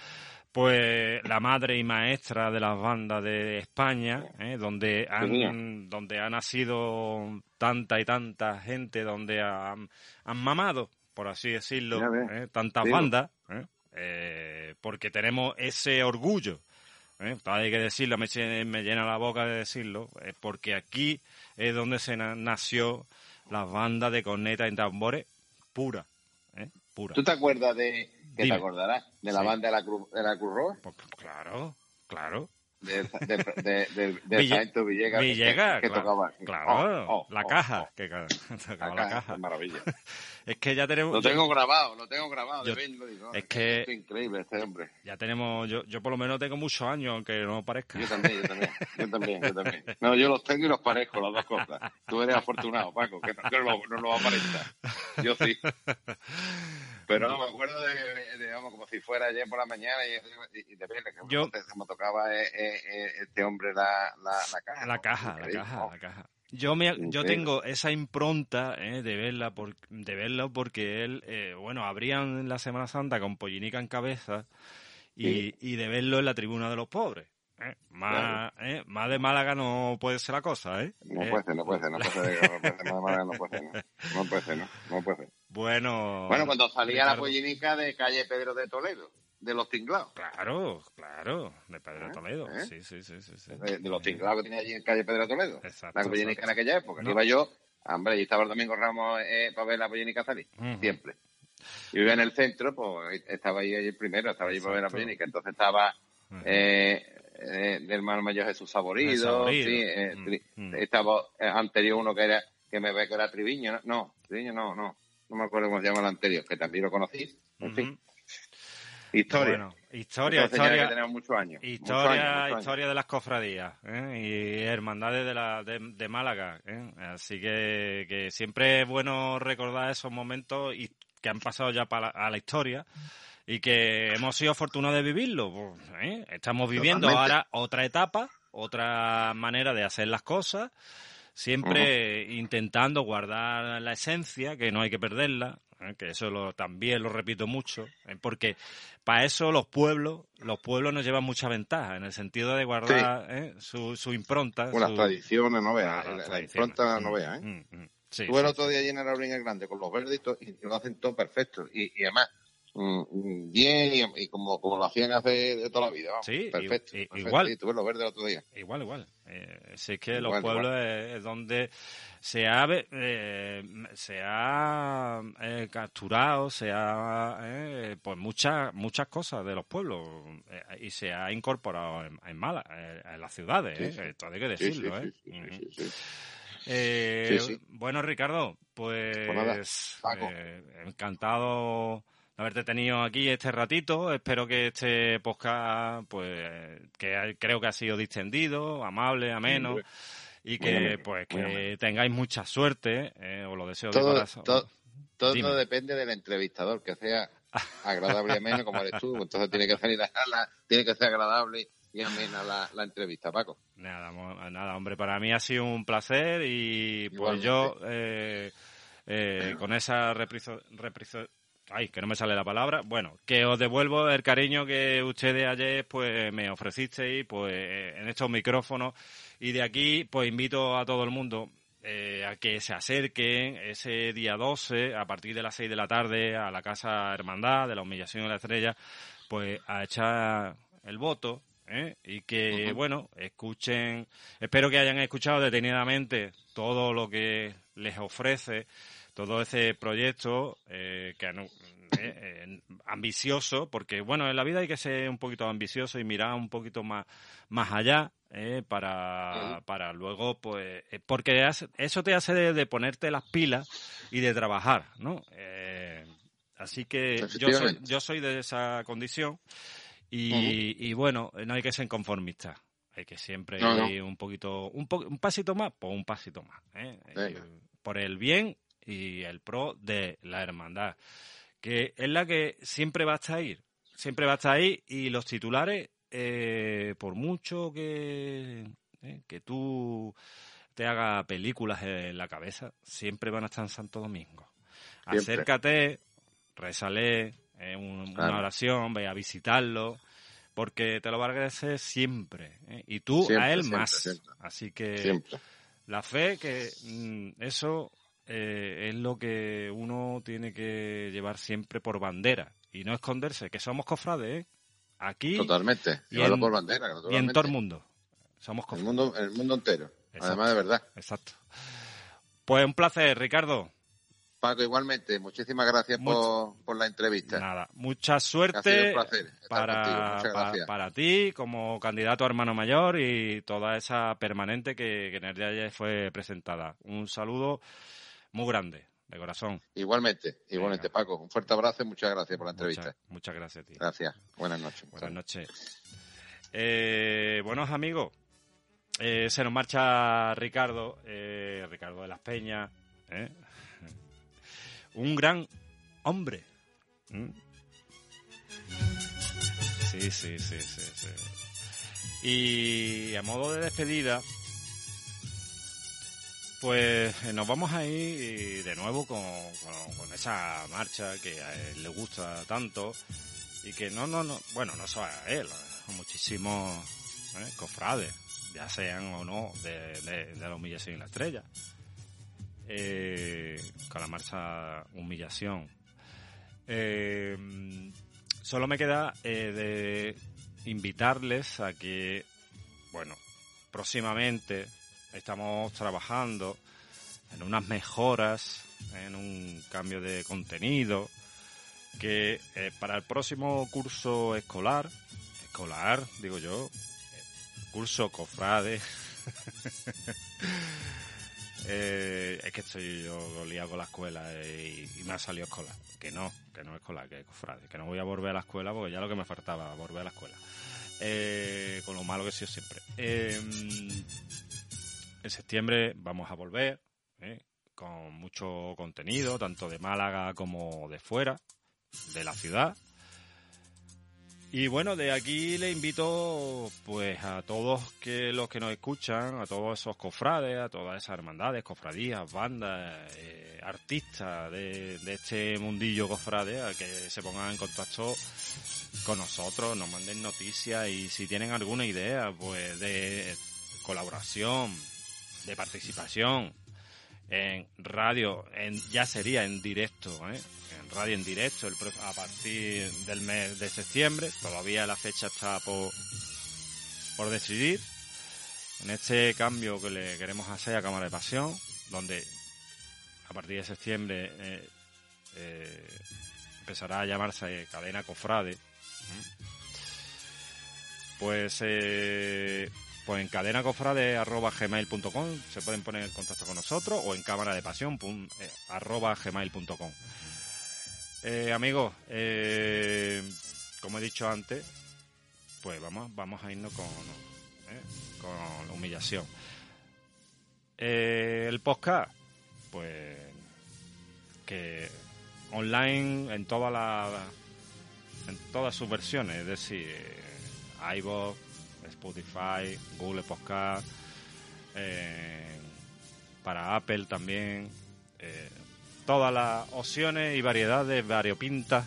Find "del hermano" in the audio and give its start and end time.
107.80-108.22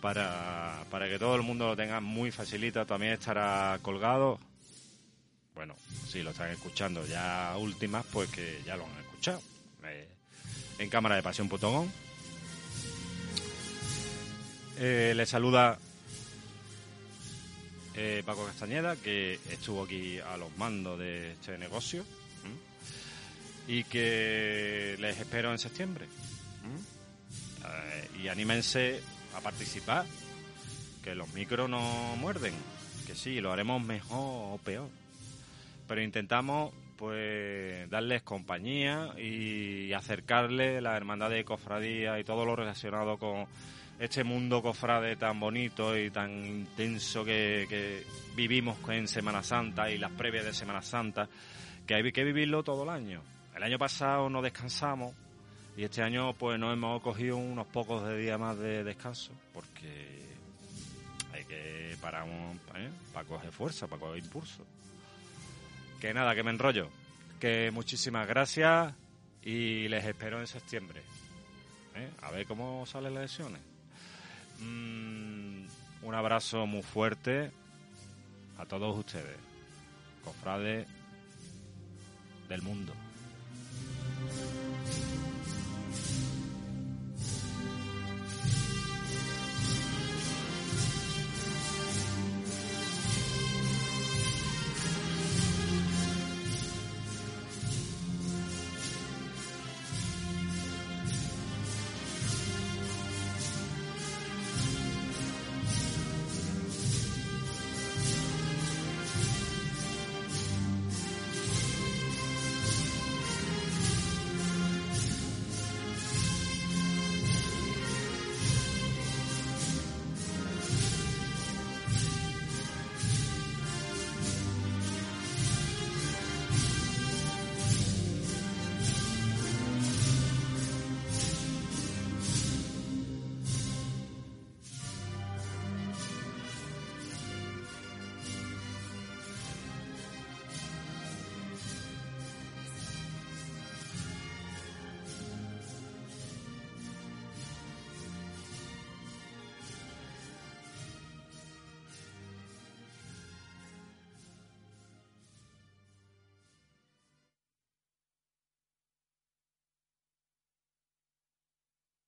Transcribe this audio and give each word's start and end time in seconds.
para, 0.00 0.84
para 0.90 1.08
que 1.08 1.18
todo 1.18 1.34
el 1.34 1.42
mundo 1.42 1.66
lo 1.66 1.76
tenga 1.76 2.00
muy 2.00 2.30
facilita. 2.30 2.84
También 2.84 3.12
estará 3.14 3.78
colgado. 3.82 4.38
Bueno, 5.54 5.74
si 6.08 6.22
lo 6.22 6.30
están 6.30 6.50
escuchando 6.50 7.04
ya 7.06 7.54
últimas, 7.58 8.04
pues 8.12 8.30
que 8.30 8.60
ya 8.64 8.76
lo 8.76 8.84
han 8.84 8.98
escuchado. 9.00 9.40
Eh, 9.84 10.08
en 10.78 10.88
cámara 10.90 11.16
de 11.16 11.22
pasión.com. 11.22 11.88
Eh, 14.78 15.14
le 15.16 15.24
saluda 15.24 15.78
eh, 17.96 18.22
Paco 18.24 18.44
Castañeda, 18.44 18.96
que 18.96 19.40
estuvo 19.50 19.84
aquí 19.84 20.18
a 20.18 20.36
los 20.36 20.56
mandos 20.56 20.98
de 20.98 21.32
este 21.32 21.58
negocio. 21.58 22.04
Y 23.68 23.82
que 23.84 24.96
les 25.00 25.18
espero 25.18 25.50
en 25.50 25.58
septiembre. 25.58 26.06
Eh, 27.64 28.22
y 28.22 28.28
anímense 28.28 29.00
a 29.34 29.40
participar, 29.40 30.06
que 31.02 31.14
los 31.14 31.32
micros 31.34 31.68
no 31.68 31.80
muerden, 32.16 32.54
que 33.06 33.14
sí, 33.14 33.40
lo 33.40 33.52
haremos 33.52 33.82
mejor 33.82 34.54
o 34.54 34.60
peor. 34.62 34.88
Pero 35.88 36.02
intentamos 36.02 36.72
pues 36.96 37.88
darles 37.90 38.22
compañía 38.22 39.12
y 39.18 39.92
acercarles 39.92 40.82
la 40.82 40.96
hermandad 40.96 41.30
de 41.30 41.44
cofradía 41.44 42.18
y 42.18 42.24
todo 42.24 42.44
lo 42.44 42.56
relacionado 42.56 43.18
con 43.18 43.46
este 43.98 44.24
mundo 44.24 44.62
cofrade 44.62 45.16
tan 45.16 45.40
bonito 45.40 45.96
y 45.96 46.10
tan 46.10 46.44
intenso 46.44 47.24
que, 47.24 48.04
vivimos 48.34 48.76
en 48.90 49.08
Semana 49.08 49.42
Santa 49.42 49.90
y 49.90 49.96
las 49.96 50.12
previas 50.12 50.44
de 50.44 50.52
Semana 50.52 50.82
Santa, 50.82 51.28
que 51.86 51.94
hay 51.94 52.12
que 52.12 52.24
vivirlo 52.24 52.62
todo 52.62 52.82
el 52.82 52.90
año. 52.90 53.22
El 53.54 53.62
año 53.62 53.78
pasado 53.78 54.28
no 54.28 54.42
descansamos 54.42 55.14
y 55.76 55.84
este 55.84 56.02
año 56.02 56.34
pues 56.34 56.58
nos 56.58 56.74
hemos 56.74 57.00
cogido 57.00 57.38
unos 57.38 57.66
pocos 57.66 58.06
de 58.06 58.18
días 58.18 58.38
más 58.38 58.58
de 58.58 58.84
descanso 58.84 59.32
porque 59.54 60.36
hay 61.32 61.44
que 61.44 61.96
parar 62.00 62.24
un, 62.24 62.60
¿eh? 62.76 62.90
para 63.14 63.26
coger 63.26 63.50
fuerza, 63.52 63.86
para 63.86 64.00
coger 64.00 64.22
impulso. 64.22 64.66
Que 65.98 66.12
nada, 66.12 66.34
que 66.34 66.42
me 66.42 66.50
enrollo. 66.50 66.90
Que 67.40 67.70
muchísimas 67.70 68.28
gracias 68.28 68.92
y 69.42 69.88
les 69.88 70.04
espero 70.04 70.40
en 70.40 70.46
septiembre. 70.46 71.00
¿eh? 71.94 72.10
A 72.20 72.30
ver 72.30 72.46
cómo 72.46 72.84
salen 72.84 73.14
las 73.14 73.22
lesiones. 73.22 73.75
Mm, 74.60 75.66
un 76.02 76.14
abrazo 76.14 76.66
muy 76.66 76.82
fuerte 76.82 77.50
a 78.58 78.66
todos 78.66 78.96
ustedes, 78.98 79.36
cofrades 80.24 80.86
del 82.48 82.62
mundo. 82.62 82.92